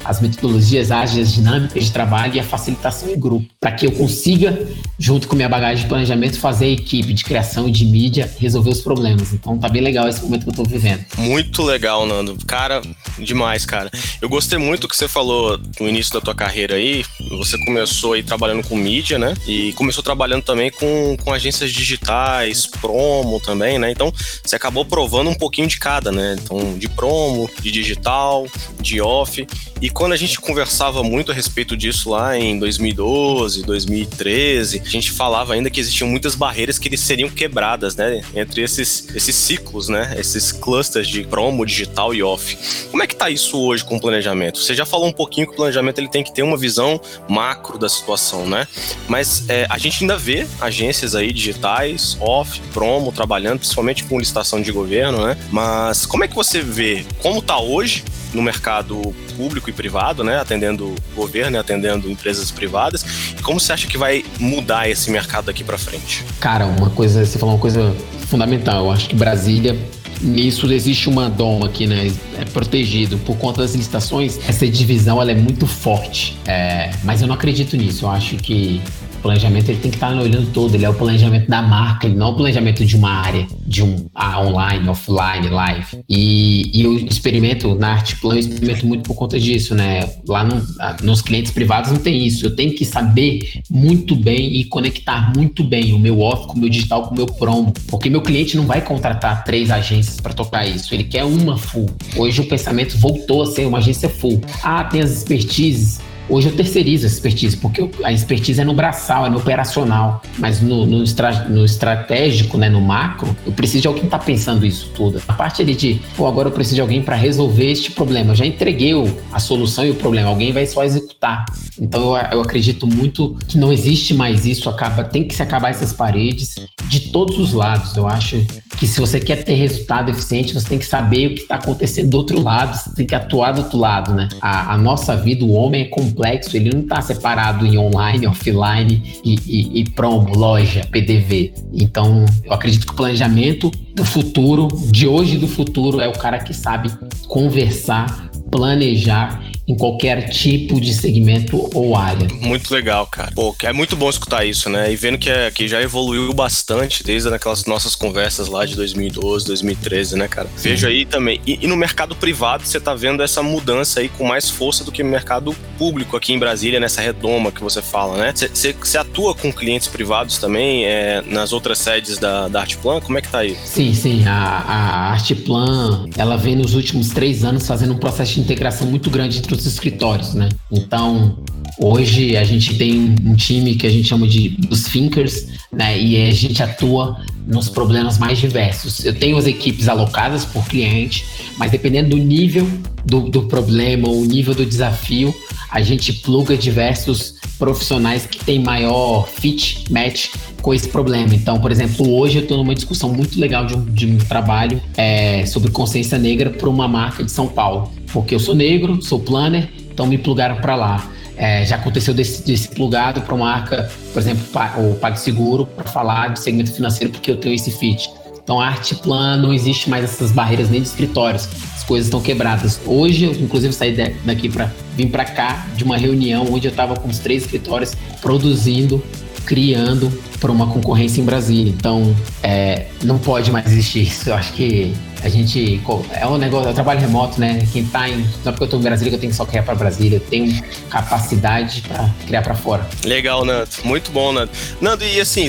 [0.04, 4.68] as metodologias ágeis, dinâmicas de trabalho e a facilitação em grupo, para que eu consiga,
[4.98, 8.70] junto com minha bagagem de planejamento, fazer a equipe de criação e de mídia resolver
[8.70, 9.34] os problemas.
[9.34, 11.04] Então tá bem legal esse momento que eu tô vivendo.
[11.18, 12.38] Muito legal, Nando.
[12.46, 12.82] Cara,
[13.20, 13.89] demais, cara.
[14.22, 17.06] Eu gostei muito que você falou no início da tua carreira aí.
[17.38, 19.34] Você começou aí trabalhando com mídia, né?
[19.48, 23.92] E começou trabalhando também com, com agências digitais, promo também, né?
[23.92, 24.12] Então
[24.44, 26.36] você acabou provando um pouquinho de cada, né?
[26.42, 28.48] Então, de promo, de digital,
[28.80, 29.46] de off.
[29.82, 35.12] E quando a gente conversava muito a respeito disso lá em 2012, 2013, a gente
[35.12, 38.21] falava ainda que existiam muitas barreiras que seriam quebradas, né?
[38.36, 40.15] Entre esses, esses ciclos, né?
[40.17, 42.58] Esses clusters de promo, digital e off.
[42.89, 44.60] Como é que tá isso hoje com o planejamento?
[44.60, 47.77] Você já falou um pouquinho que o planejamento ele tem que ter uma visão macro
[47.77, 48.67] da situação, né?
[49.08, 54.62] Mas é, a gente ainda vê agências aí digitais, off, promo, trabalhando, principalmente com licitação
[54.62, 55.38] de governo, né?
[55.51, 58.03] Mas como é que você vê como tá hoje
[58.34, 59.00] no mercado
[59.36, 60.39] público e privado, né?
[60.39, 63.34] Atendendo governo atendendo empresas privadas.
[63.41, 66.24] Como você acha que vai mudar esse mercado daqui para frente?
[66.39, 67.96] Cara, uma coisa, você falou uma coisa
[68.28, 68.86] fundamental.
[68.86, 69.78] Eu acho que Brasília
[70.24, 72.10] Nisso existe uma doma aqui, né?
[72.39, 74.39] É protegido por conta das licitações.
[74.48, 76.38] Essa divisão ela é muito forte.
[76.48, 78.06] É, mas eu não acredito nisso.
[78.06, 78.82] Eu acho que
[79.24, 82.28] planejamento ele tem que estar olhando todo, ele é o planejamento da marca, ele não
[82.28, 86.04] é o planejamento de uma área, de um ah, online, offline, live.
[86.10, 90.08] E, e eu experimento na Artplan, eu experimento muito por conta disso, né?
[90.28, 90.62] Lá no,
[91.02, 92.46] nos clientes privados não tem isso.
[92.46, 96.60] Eu tenho que saber muito bem e conectar muito bem o meu off com o
[96.60, 100.34] meu digital, com o meu promo, porque meu cliente não vai contratar três agências para
[100.34, 101.90] tocar isso, ele quer uma full.
[102.18, 104.42] Hoje o pensamento voltou a ser uma agência full.
[104.62, 109.26] Ah, tem as expertises Hoje eu terceirizo essa expertise, porque a expertise é no braçal,
[109.26, 110.22] é no operacional.
[110.38, 114.20] Mas no, no, estra, no estratégico, né, no macro, eu preciso de alguém que está
[114.20, 115.22] pensando isso tudo.
[115.28, 118.32] A parte ali de, pô, agora eu preciso de alguém para resolver este problema.
[118.32, 118.94] Eu já entreguei
[119.32, 121.46] a solução e o problema, alguém vai só executar.
[121.80, 125.70] Então eu, eu acredito muito que não existe mais isso, acaba, tem que se acabar
[125.70, 126.56] essas paredes
[126.86, 127.96] de todos os lados.
[127.98, 128.46] Eu acho
[128.78, 132.10] que se você quer ter resultado eficiente, você tem que saber o que está acontecendo
[132.10, 134.30] do outro lado, você tem que atuar do outro lado, né?
[134.42, 136.12] A, a nossa vida, o homem é complexo,
[136.58, 141.54] ele não está separado em online, offline e, e, e promo, loja, PDV.
[141.73, 146.13] Então, eu acredito que o planejamento do futuro, de hoje e do futuro, é o
[146.13, 146.91] cara que sabe
[147.28, 152.28] conversar, planejar em qualquer tipo de segmento ou área.
[152.41, 153.32] Muito legal, cara.
[153.34, 154.91] Pô, é muito bom escutar isso, né?
[154.91, 159.45] E vendo que, é, que já evoluiu bastante desde aquelas nossas conversas lá de 2012,
[159.45, 160.49] 2013, né, cara?
[160.56, 160.69] Sim.
[160.69, 161.39] Vejo aí também.
[161.47, 164.91] E, e, no mercado privado, você tá vendo essa mudança aí com mais força do
[164.91, 168.34] que no mercado público aqui em Brasília, nessa redoma que você fala, né?
[168.34, 172.99] Você atua com clientes privados também é, nas outras sedes da, da Artplan?
[172.99, 173.56] Como é que tá aí?
[173.63, 174.26] Sim, sim.
[174.26, 179.10] A, a Artplan, ela vem nos últimos três anos fazendo um processo de integração muito
[179.10, 180.50] grande entre os escritórios, né?
[180.72, 181.38] Então,
[181.80, 186.00] hoje a gente tem um time que a gente chama de os thinkers, né?
[186.00, 189.04] E a gente atua nos problemas mais diversos.
[189.06, 191.26] Eu tenho as equipes alocadas por cliente,
[191.58, 192.68] mas dependendo do nível
[193.06, 195.34] do, do problema, o nível do desafio,
[195.70, 200.30] a gente pluga diversos profissionais que têm maior fit, match
[200.62, 201.34] com esse problema.
[201.34, 204.82] Então, por exemplo, hoje eu estou numa discussão muito legal de um, de um trabalho
[204.96, 209.19] é, sobre consciência negra para uma marca de São Paulo porque eu sou negro, sou
[209.19, 211.10] planner, então me plugaram para lá.
[211.36, 214.43] É, já aconteceu desse, desse plugado para uma marca, por exemplo,
[214.78, 218.08] o PagSeguro, para falar de segmento financeiro, porque eu tenho esse fit.
[218.43, 221.47] Então, a arte plan não existe mais essas barreiras nem de escritórios.
[221.76, 222.80] As coisas estão quebradas.
[222.86, 223.95] Hoje, eu, inclusive, saí
[224.26, 227.95] daqui para vir para cá de uma reunião onde eu estava com os três escritórios
[228.21, 229.02] produzindo
[229.45, 231.73] criando para uma concorrência em Brasília.
[231.76, 234.30] Então, é, não pode mais existir isso.
[234.30, 234.93] Eu acho que
[235.24, 235.82] a gente.
[236.12, 237.66] É um negócio, é um trabalho remoto, né?
[237.72, 238.18] Quem tá em.
[238.18, 240.18] Não é porque eu tô em Brasília que eu tenho que só criar para Brasília.
[240.18, 242.88] Eu tenho capacidade para criar para fora.
[243.06, 243.70] Legal, Nando.
[243.84, 244.52] Muito bom, Nando.
[244.82, 245.48] Nando, e assim,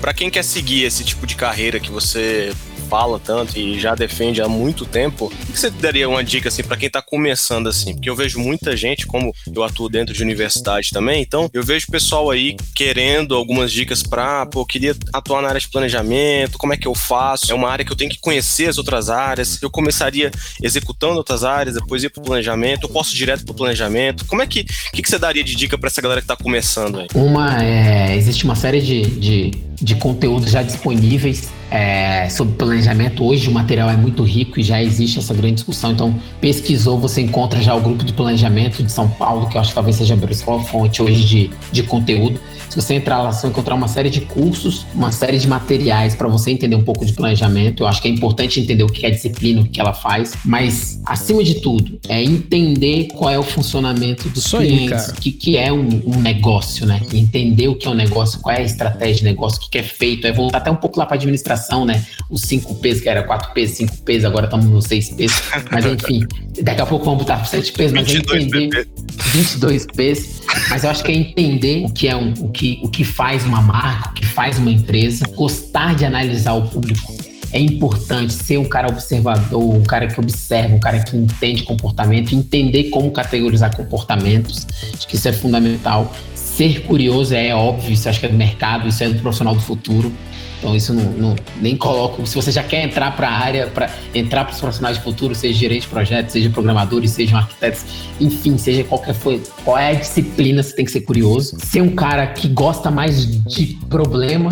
[0.00, 2.52] para quem quer seguir esse tipo de carreira que você
[2.92, 6.62] fala tanto e já defende há muito tempo, o que você daria uma dica assim
[6.62, 7.94] para quem tá começando assim?
[7.94, 11.86] Porque eu vejo muita gente, como eu atuo dentro de universidade também, então eu vejo
[11.90, 16.74] pessoal aí querendo algumas dicas para, pô, eu queria atuar na área de planejamento, como
[16.74, 17.50] é que eu faço?
[17.50, 19.62] É uma área que eu tenho que conhecer as outras áreas.
[19.62, 20.30] Eu começaria
[20.62, 24.26] executando outras áreas, depois ir pro planejamento, eu posso ir direto pro planejamento.
[24.26, 27.00] Como é que que, que você daria de dica para essa galera que tá começando
[27.00, 27.06] aí?
[27.14, 29.50] Uma é, existe uma série de, de,
[29.82, 33.24] de conteúdos já disponíveis é, sobre planejamento.
[33.24, 35.92] Hoje o material é muito rico e já existe essa grande discussão.
[35.92, 39.70] Então, pesquisou, você encontra já o grupo de planejamento de São Paulo, que eu acho
[39.70, 42.38] que talvez seja a principal fonte hoje de, de conteúdo.
[42.68, 46.14] Se você entrar lá, você vai encontrar uma série de cursos, uma série de materiais
[46.14, 47.82] para você entender um pouco de planejamento.
[47.82, 50.34] Eu acho que é importante entender o que é a disciplina, o que ela faz,
[50.44, 55.32] mas acima de tudo, é entender qual é o funcionamento dos Isso clientes, o que,
[55.32, 57.00] que é um, um, negócio, né?
[57.12, 59.82] Entender o que é um negócio, qual é a estratégia de negócio, o que, é
[59.82, 62.04] feito, é voltar até um pouco lá para administração, né?
[62.30, 65.86] Os 5 P's, que era 4 P's, 5 P's, agora estamos nos 6 P's, mas
[65.86, 66.26] enfim,
[66.62, 68.86] daqui a pouco vamos botar para 7 P's, mas é entender
[69.32, 72.88] 22 P's, mas eu acho que é entender o que é um, o que, o
[72.90, 77.16] que faz uma marca, o que faz uma empresa, gostar de analisar o público.
[77.50, 82.34] É importante ser um cara observador, um cara que observa, um cara que entende comportamento,
[82.34, 84.66] entender como categorizar comportamentos.
[84.94, 86.10] Acho que isso é fundamental.
[86.56, 89.60] Ser curioso é óbvio, isso acho que é do mercado, isso é do profissional do
[89.62, 90.12] futuro.
[90.58, 92.24] Então isso não, não nem coloco.
[92.26, 95.34] Se você já quer entrar para a área, para entrar para os profissionais de futuro,
[95.34, 97.84] seja gerente de projetos, seja programadores, sejam arquitetos,
[98.20, 101.56] enfim, seja qualquer foi, qual é a disciplina, você tem que ser curioso.
[101.58, 104.50] Ser um cara que gosta mais de problema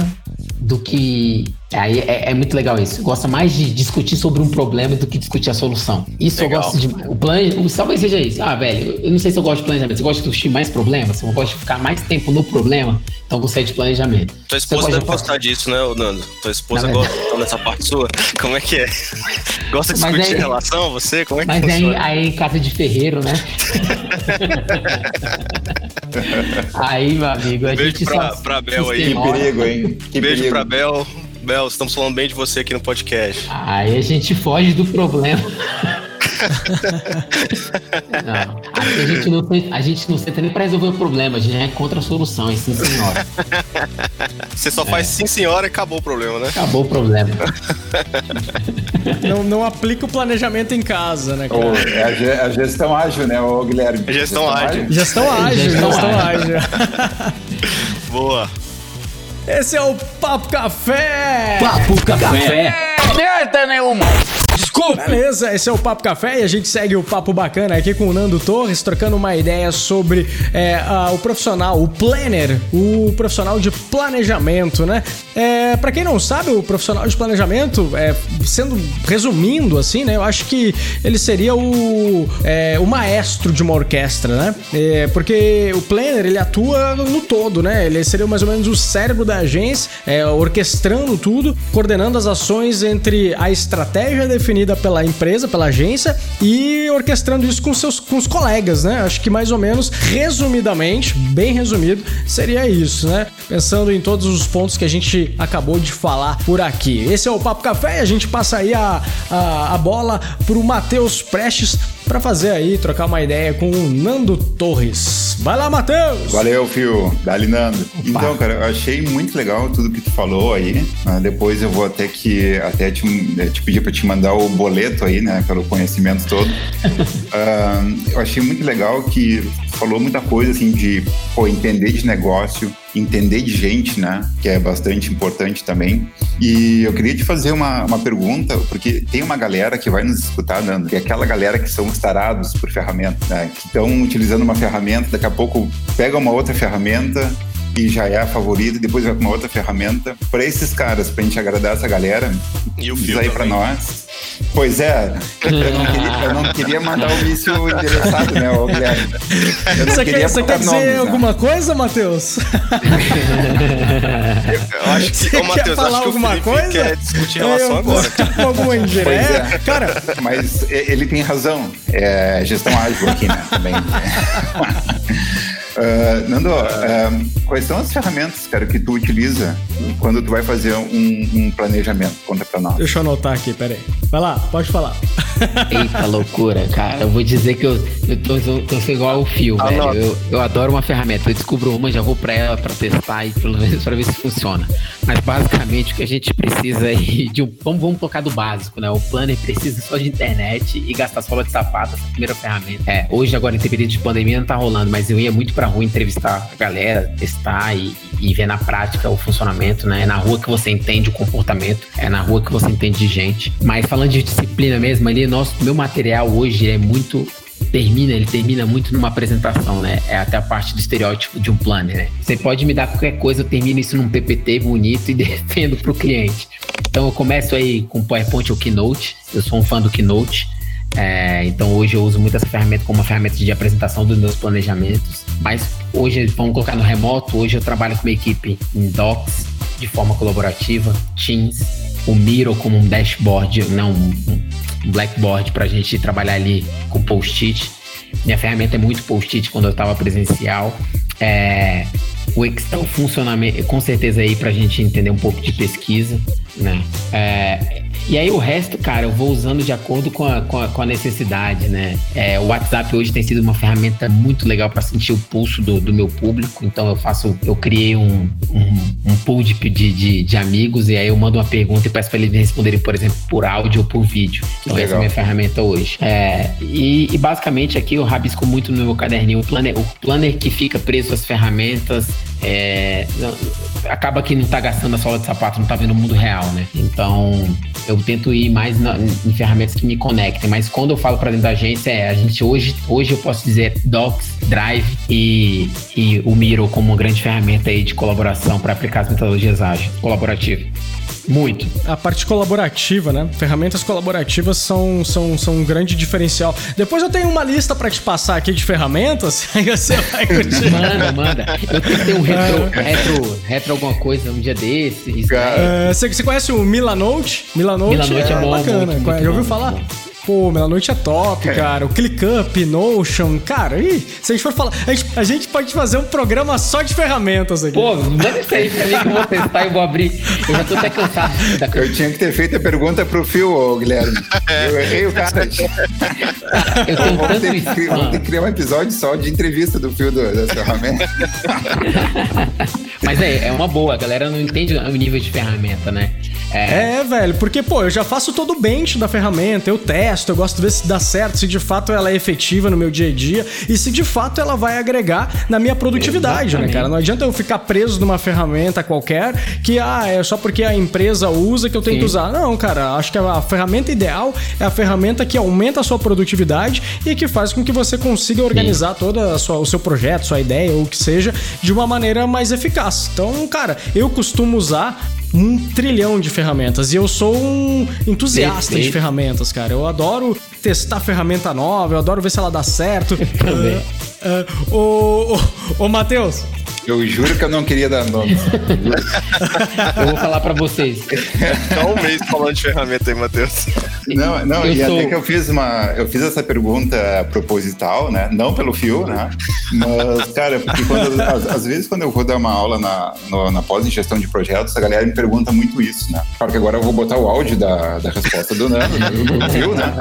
[0.61, 1.45] do que.
[1.73, 3.03] Aí é, é muito legal isso.
[3.03, 6.05] Gosta mais de discutir sobre um problema do que discutir a solução.
[6.19, 6.61] Isso Legal.
[6.61, 6.87] eu gosto de.
[7.09, 7.71] O plano.
[7.71, 8.43] Talvez seja isso.
[8.43, 9.97] Ah, velho, eu não sei se eu gosto de planejamento.
[9.97, 11.23] Você gosta de discutir mais problemas?
[11.23, 14.35] Eu gosto de ficar mais tempo no problema, então você é de planejamento.
[14.49, 16.23] Tua esposa deve gostar disso, né, Nando?
[16.43, 18.09] Tua esposa Na gosta então, dessa parte sua?
[18.41, 18.87] Como é que é?
[19.71, 21.25] Gosta de discutir aí- relação, você?
[21.25, 23.33] Como é que Mas aí, aí em casa de ferreiro, né?
[26.75, 28.43] aí, meu amigo, a Beijo gente pra- só.
[28.43, 29.15] pra Bel aí.
[29.15, 29.99] Que perigo, hein?
[30.13, 30.55] Que Beijo perigo.
[30.55, 31.07] pra Bel.
[31.43, 33.47] Bel, estamos falando bem de você aqui no podcast.
[33.51, 35.41] Aí a gente foge do problema.
[38.25, 41.41] Não, aqui a gente não, a gente não senta nem pra resolver o problema, a
[41.41, 43.27] gente já encontra soluções, sim senhora.
[44.55, 46.49] Você só faz sim senhora e acabou o problema, né?
[46.49, 47.31] Acabou o problema.
[49.27, 51.91] Não, não aplica o planejamento em casa, né, Ô, cara?
[51.91, 54.13] é a, ge- a gestão ágil, né, ô Guilherme?
[54.13, 54.87] Gestão ágil.
[54.91, 56.57] Gestão ágil, Gestão gestão ágil.
[56.59, 57.33] ágil.
[58.11, 58.51] Boa.
[59.47, 61.59] Esse é o Papo Café!
[61.61, 62.97] Papo Café.
[63.17, 64.05] Merda nenhuma.
[65.07, 68.09] Beleza, esse é o Papo Café e a gente segue o papo bacana aqui com
[68.09, 73.61] o Nando Torres, trocando uma ideia sobre é, a- o profissional, o planner, o profissional
[73.61, 75.03] de planejamento, né?
[75.37, 78.15] É, para quem não sabe, o profissional de planejamento, é,
[78.45, 80.17] sendo resumindo assim, né?
[80.17, 84.55] Eu acho que ele seria o, é, o maestro de uma orquestra, né?
[84.73, 87.87] É, porque o planner ele atua no todo, né?
[87.87, 92.83] Ele seria mais ou menos o cérebro da agência, é, orquestrando tudo, coordenando as ações
[92.83, 98.27] entre a estratégia definida pela empresa, pela agência e orquestrando isso com seus com os
[98.27, 99.03] colegas, né?
[99.03, 103.27] Acho que mais ou menos resumidamente, bem resumido, seria isso, né?
[103.49, 107.05] Pensando em todos os pontos que a gente acabou de falar por aqui.
[107.05, 110.63] Esse é o Papo Café e a gente passa aí a, a, a bola pro
[110.63, 111.79] Matheus Prestes
[112.11, 115.37] para fazer aí, trocar uma ideia com o Nando Torres.
[115.39, 116.33] Vai lá, Matheus!
[116.33, 117.17] Valeu, Fio.
[117.23, 117.79] Dali, Nando.
[118.05, 120.85] Então, cara, eu achei muito legal tudo que tu falou aí.
[121.07, 123.07] Ah, depois eu vou até que até te,
[123.39, 126.51] eh, te pedir para te mandar o boleto aí, né, pelo conhecimento todo.
[127.33, 129.49] Ah, eu achei muito legal que
[129.81, 131.03] falou muita coisa assim de
[131.35, 136.07] pô, entender de negócio, entender de gente, né, que é bastante importante também.
[136.39, 140.19] E eu queria te fazer uma, uma pergunta, porque tem uma galera que vai nos
[140.19, 144.03] escutar, Nando, que é aquela galera que são os tarados por ferramenta, né, que estão
[144.03, 145.67] utilizando uma ferramenta, daqui a pouco
[145.97, 147.33] pega uma outra ferramenta
[147.87, 150.17] e já é a favorita, e depois vai para uma outra ferramenta.
[150.31, 152.33] Para esses caras, para a gente agradar essa galera,
[152.79, 154.09] E o diz aí para nós.
[154.55, 155.15] Pois é,
[155.45, 159.15] eu não queria, eu não queria mandar o míssil endereçado, né, ô Guilherme?
[159.79, 160.99] Eu não Você queria quer, você quer dizer nomes, né?
[160.99, 162.39] alguma coisa, Matheus?
[164.73, 166.69] Eu acho que, Você ô Matheus, quer falar acho que o alguma Felipe coisa?
[166.69, 168.11] quer discutir relação Eu- agora.
[168.11, 169.05] Com alguma indireta?
[169.05, 169.59] Pois é.
[169.65, 171.71] Cara, Mas ele tem razão.
[171.93, 173.43] É gestão ágil aqui, né?
[173.51, 173.75] Também.
[175.81, 177.11] Ah, Nando, ah,
[177.47, 179.57] quais são as ferramentas, cara, que tu utiliza
[179.99, 182.15] quando tu vai fazer um, um planejamento?
[182.27, 182.77] Conta pra nós.
[182.77, 183.79] deixa eu anotar aqui, peraí.
[184.11, 184.95] Vai lá, pode falar.
[185.71, 187.01] Eita loucura, cara.
[187.01, 189.95] Eu vou dizer que eu, eu tô, eu tô sendo igual o fio, Ah, velho.
[189.95, 191.31] Eu, eu adoro uma ferramenta.
[191.31, 194.13] Eu descubro uma, já vou pra ela pra testar e pelo menos pra ver se
[194.13, 194.69] funciona.
[195.07, 197.51] Mas basicamente o que a gente precisa aí de um.
[197.65, 198.91] Vamos, vamos colocar do básico, né?
[198.91, 202.91] O planner precisa só de internet e gastar sola de sapato, essa primeira ferramenta.
[202.91, 205.67] É, hoje, agora, em período de pandemia, não tá rolando, mas eu ia muito pra
[205.71, 210.03] rua entrevistar a galera, testar e, e ver na prática o funcionamento, né?
[210.03, 213.07] É na rua que você entende o comportamento, é na rua que você entende de
[213.07, 213.53] gente.
[213.63, 217.27] Mas falando de disciplina mesmo, ali, nosso, meu material hoje é muito
[217.71, 220.01] termina, ele termina muito numa apresentação, né?
[220.09, 222.09] É até a parte do estereótipo de um planner, né?
[222.21, 225.95] Você pode me dar qualquer coisa, eu termino isso num PPT bonito e defendo pro
[225.95, 226.49] cliente.
[226.89, 230.49] Então eu começo aí com PowerPoint ou Keynote, eu sou um fã do Keynote.
[230.97, 234.35] É, então hoje eu uso muito essa ferramenta como uma ferramenta de apresentação dos meus
[234.35, 235.25] planejamentos.
[235.41, 239.47] Mas hoje, vamos colocar no remoto, hoje eu trabalho com uma equipe em Docs,
[239.79, 241.65] de forma colaborativa, Teams,
[242.07, 244.43] o Miro como um dashboard, não um,
[244.87, 247.71] um blackboard para a gente trabalhar ali com post-it.
[248.25, 250.77] Minha ferramenta é muito post-it quando eu estava presencial.
[251.21, 251.87] É,
[252.35, 256.21] o Excel funciona com certeza aí para a gente entender um pouco de pesquisa,
[256.57, 256.83] né?
[257.13, 260.67] É, e aí o resto, cara, eu vou usando de acordo com a, com a,
[260.67, 261.97] com a necessidade, né?
[262.15, 265.81] É, o WhatsApp hoje tem sido uma ferramenta muito legal para sentir o pulso do,
[265.81, 266.65] do meu público.
[266.65, 271.07] Então eu faço, eu criei um, um, um pool de, de, de, amigos e aí
[271.07, 273.87] eu mando uma pergunta e peço para eles me responderem, por exemplo, por áudio ou
[273.87, 274.45] por vídeo.
[274.63, 275.97] Então essa é a minha ferramenta hoje.
[276.01, 280.37] É, e, e basicamente aqui eu rabisco muito no meu caderninho o planner, o planner
[280.37, 282.09] que fica preso às ferramentas.
[282.43, 283.07] É,
[283.89, 286.45] acaba que não tá gastando a sola de sapato, não tá vendo o mundo real,
[286.53, 286.67] né?
[286.75, 287.33] Então,
[287.87, 290.49] eu tento ir mais na, em ferramentas que me conectem.
[290.49, 293.45] Mas quando eu falo para dentro da agência, é a gente hoje, hoje eu posso
[293.45, 298.73] dizer Docs, Drive e, e o Miro como uma grande ferramenta aí de colaboração para
[298.73, 300.67] aplicar as metodologias ágeis, colaborativo.
[301.29, 301.67] Muito.
[301.87, 303.29] A parte colaborativa, né?
[303.39, 306.55] Ferramentas colaborativas são, são, são um grande diferencial.
[306.77, 310.71] Depois eu tenho uma lista para te passar aqui de ferramentas, aí você vai curtir.
[310.71, 311.47] Manda, manda.
[311.73, 315.25] Eu tentei um retro, retro, retro alguma coisa um dia desse.
[315.33, 317.47] É, você, você conhece o Milanote?
[317.55, 318.87] Milanote, Milanote é, é bom, bacana.
[318.87, 319.73] muito, muito Já ouviu bom, falar?
[319.73, 320.10] bom.
[320.31, 321.85] Pô, Melanoite é top, cara.
[321.85, 323.81] O ClickUp, Notion, cara.
[323.81, 326.83] Ih, se a gente for falar, a gente, a gente pode fazer um programa só
[326.83, 327.75] de ferramentas aqui.
[327.75, 330.13] Pô, manda isso aí pra mim que eu vou testar e vou abrir.
[330.49, 331.33] Eu já tô até cansado
[331.75, 334.17] Eu tinha que ter feito a pergunta pro Phil, ô, Guilherme.
[334.69, 335.49] Eu errei o cara.
[336.87, 337.75] Eu tenho Vamos tanto ter, isso.
[337.75, 341.11] cri- ter que criar um episódio só de entrevista do Phil do, das ferramentas.
[343.03, 346.11] Mas é, é uma boa, a galera não entende o nível de ferramenta, né?
[346.53, 350.20] É, É, velho, porque, pô, eu já faço todo o bench da ferramenta, eu testo,
[350.29, 352.91] eu gosto de ver se dá certo, se de fato ela é efetiva no meu
[352.91, 356.73] dia a dia e se de fato ela vai agregar na minha produtividade, né, Exatamente.
[356.73, 356.89] cara?
[356.89, 361.29] Não adianta eu ficar preso numa ferramenta qualquer que, ah, é só porque a empresa
[361.29, 362.01] usa que eu tenho Sim.
[362.01, 362.33] que usar.
[362.33, 366.83] Não, cara, acho que a ferramenta ideal é a ferramenta que aumenta a sua produtividade
[367.05, 370.41] e que faz com que você consiga organizar toda a sua, o seu projeto, sua
[370.41, 373.11] ideia ou o que seja, de uma maneira mais eficaz.
[373.13, 375.01] Então, cara, eu costumo usar
[375.33, 379.73] um trilhão de ferramentas e eu sou um entusiasta de ferramentas, cara.
[379.73, 383.17] Eu adoro testar ferramenta nova, eu adoro ver se ela dá certo.
[383.39, 383.83] também.
[384.23, 386.45] Ah, ah, ô, ô, ô, Matheus,
[386.91, 388.37] Eu juro que eu não queria dar nome.
[389.97, 391.01] eu vou falar pra vocês.
[391.71, 393.67] Tá um mês falando de ferramenta aí, Matheus.
[394.09, 395.93] Não, não, Eu e sou- até que eu fiz uma.
[395.97, 396.97] Eu fiz essa pergunta
[397.31, 398.29] proposital, né?
[398.33, 399.31] Não pelo fio, né?
[399.73, 403.51] Mas, cara, porque quando, às, às vezes quando eu vou dar uma aula na, no-
[403.53, 406.23] na pós em gestão de projetos, a galera me pergunta muito isso, né?
[406.39, 409.11] Claro que agora eu vou botar o áudio da, da resposta do Nando, né?
[409.11, 409.95] do fio, né?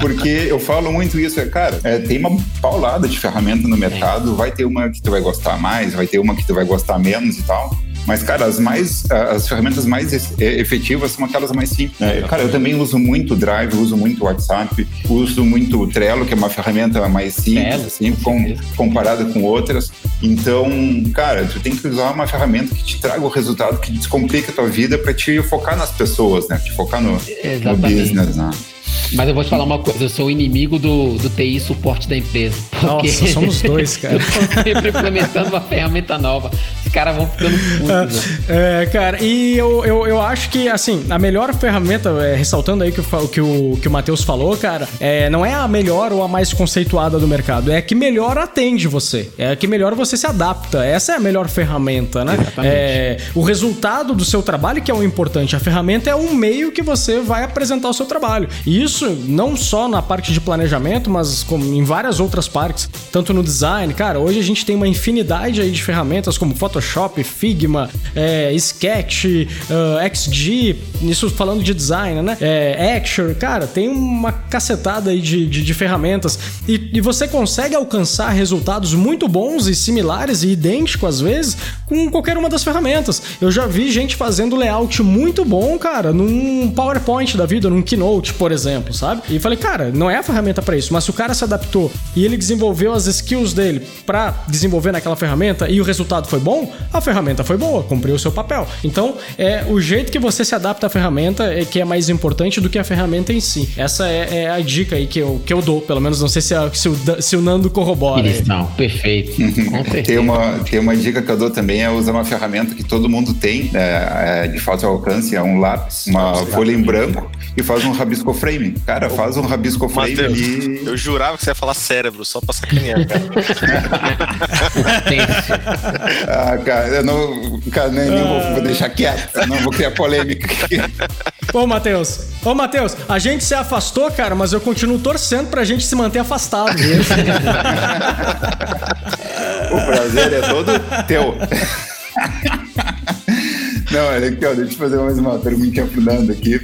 [0.00, 4.36] Porque eu falo muito isso, é, cara, é, tem uma paulada de ferramenta no mercado,
[4.36, 6.98] vai ter uma que tu vai gostar mais, vai ter uma que tu vai gostar
[6.98, 7.76] menos e tal.
[8.06, 11.98] Mas, cara, as mais as ferramentas mais efetivas são aquelas mais simples.
[11.98, 12.22] né?
[12.28, 16.24] Cara, eu também uso muito o Drive, uso muito o WhatsApp, uso muito o Trello,
[16.24, 19.90] que é uma ferramenta mais simples, Trello, assim, com comparada com outras.
[20.22, 20.70] Então,
[21.12, 24.54] cara, tu tem que usar uma ferramenta que te traga o resultado, que descomplica a
[24.54, 26.58] tua vida para te focar nas pessoas, né?
[26.64, 28.50] Te focar no, no business, né?
[29.12, 32.08] Mas eu vou te falar uma coisa, eu sou o inimigo do, do TI suporte
[32.08, 32.56] da empresa.
[32.70, 34.14] Porque Nossa, somos dois, cara.
[34.14, 36.50] eu tô sempre implementando uma ferramenta nova.
[36.84, 38.26] Os caras vão ficando putos.
[38.26, 38.82] né?
[38.82, 42.92] É, cara, e eu, eu, eu acho que, assim, a melhor ferramenta, é, ressaltando aí
[42.92, 46.12] que o, fa- que o, que o Matheus falou, cara, é, não é a melhor
[46.12, 49.66] ou a mais conceituada do mercado, é a que melhor atende você, é a que
[49.66, 50.84] melhor você se adapta.
[50.84, 52.36] Essa é a melhor ferramenta, né?
[52.62, 56.70] É, o resultado do seu trabalho que é o importante, a ferramenta é um meio
[56.72, 58.48] que você vai apresentar o seu trabalho.
[58.64, 63.32] E isso não só na parte de planejamento, mas como em várias outras partes, tanto
[63.32, 67.90] no design, cara, hoje a gente tem uma infinidade aí de ferramentas como Photoshop, Figma,
[68.14, 69.24] é, Sketch,
[69.70, 72.36] ah, XG, isso falando de design, né?
[72.40, 73.02] É,
[73.38, 78.94] cara, tem uma cacetada aí de, de, de ferramentas e, e você consegue alcançar resultados
[78.94, 83.22] muito bons e similares e idênticos às vezes com qualquer uma das ferramentas.
[83.40, 88.34] Eu já vi gente fazendo layout muito bom, cara, num PowerPoint da vida, num Keynote,
[88.34, 89.22] por exemplo, sabe?
[89.30, 91.90] E falei, cara, não é a ferramenta para isso, mas se o cara se adaptou
[92.14, 96.72] e ele desenvolveu as skills dele para desenvolver naquela ferramenta e o resultado foi bom,
[96.92, 98.66] a ferramenta foi boa, cumpriu o seu papel.
[98.84, 102.60] Então, é o jeito que você se adapta à ferramenta é que é mais importante
[102.60, 103.68] do que a ferramenta em si.
[103.76, 106.42] Essa é, é a dica aí que eu, que eu dou, pelo menos não sei
[106.42, 108.26] se, a- se o, se o Nando corrobora.
[108.26, 109.36] Isso, não, perfeito.
[109.36, 110.02] Certeza.
[110.04, 113.08] Tem uma, tem uma dica que eu dou também, é usar uma ferramenta que todo
[113.08, 117.62] mundo tem, é, é, de fácil alcance, é um lápis, uma folha em branco, e
[117.62, 118.75] faz um rabisco frame.
[118.84, 120.16] Cara, faz um rabisco frame
[120.84, 123.22] eu jurava que você ia falar cérebro, só pra sacanear, cara.
[126.28, 130.46] Ah, cara, eu não, cara, nem, nem vou, vou deixar quieto, não vou criar polêmica
[130.52, 130.76] aqui.
[131.52, 135.84] Ô, Matheus, ô, Matheus, a gente se afastou, cara, mas eu continuo torcendo pra gente
[135.84, 136.76] se manter afastado.
[139.66, 140.72] O prazer é todo
[141.06, 141.34] teu.
[143.96, 146.60] Não, olha aqui, ó, deixa eu fazer mais uma perguntinha pro aqui.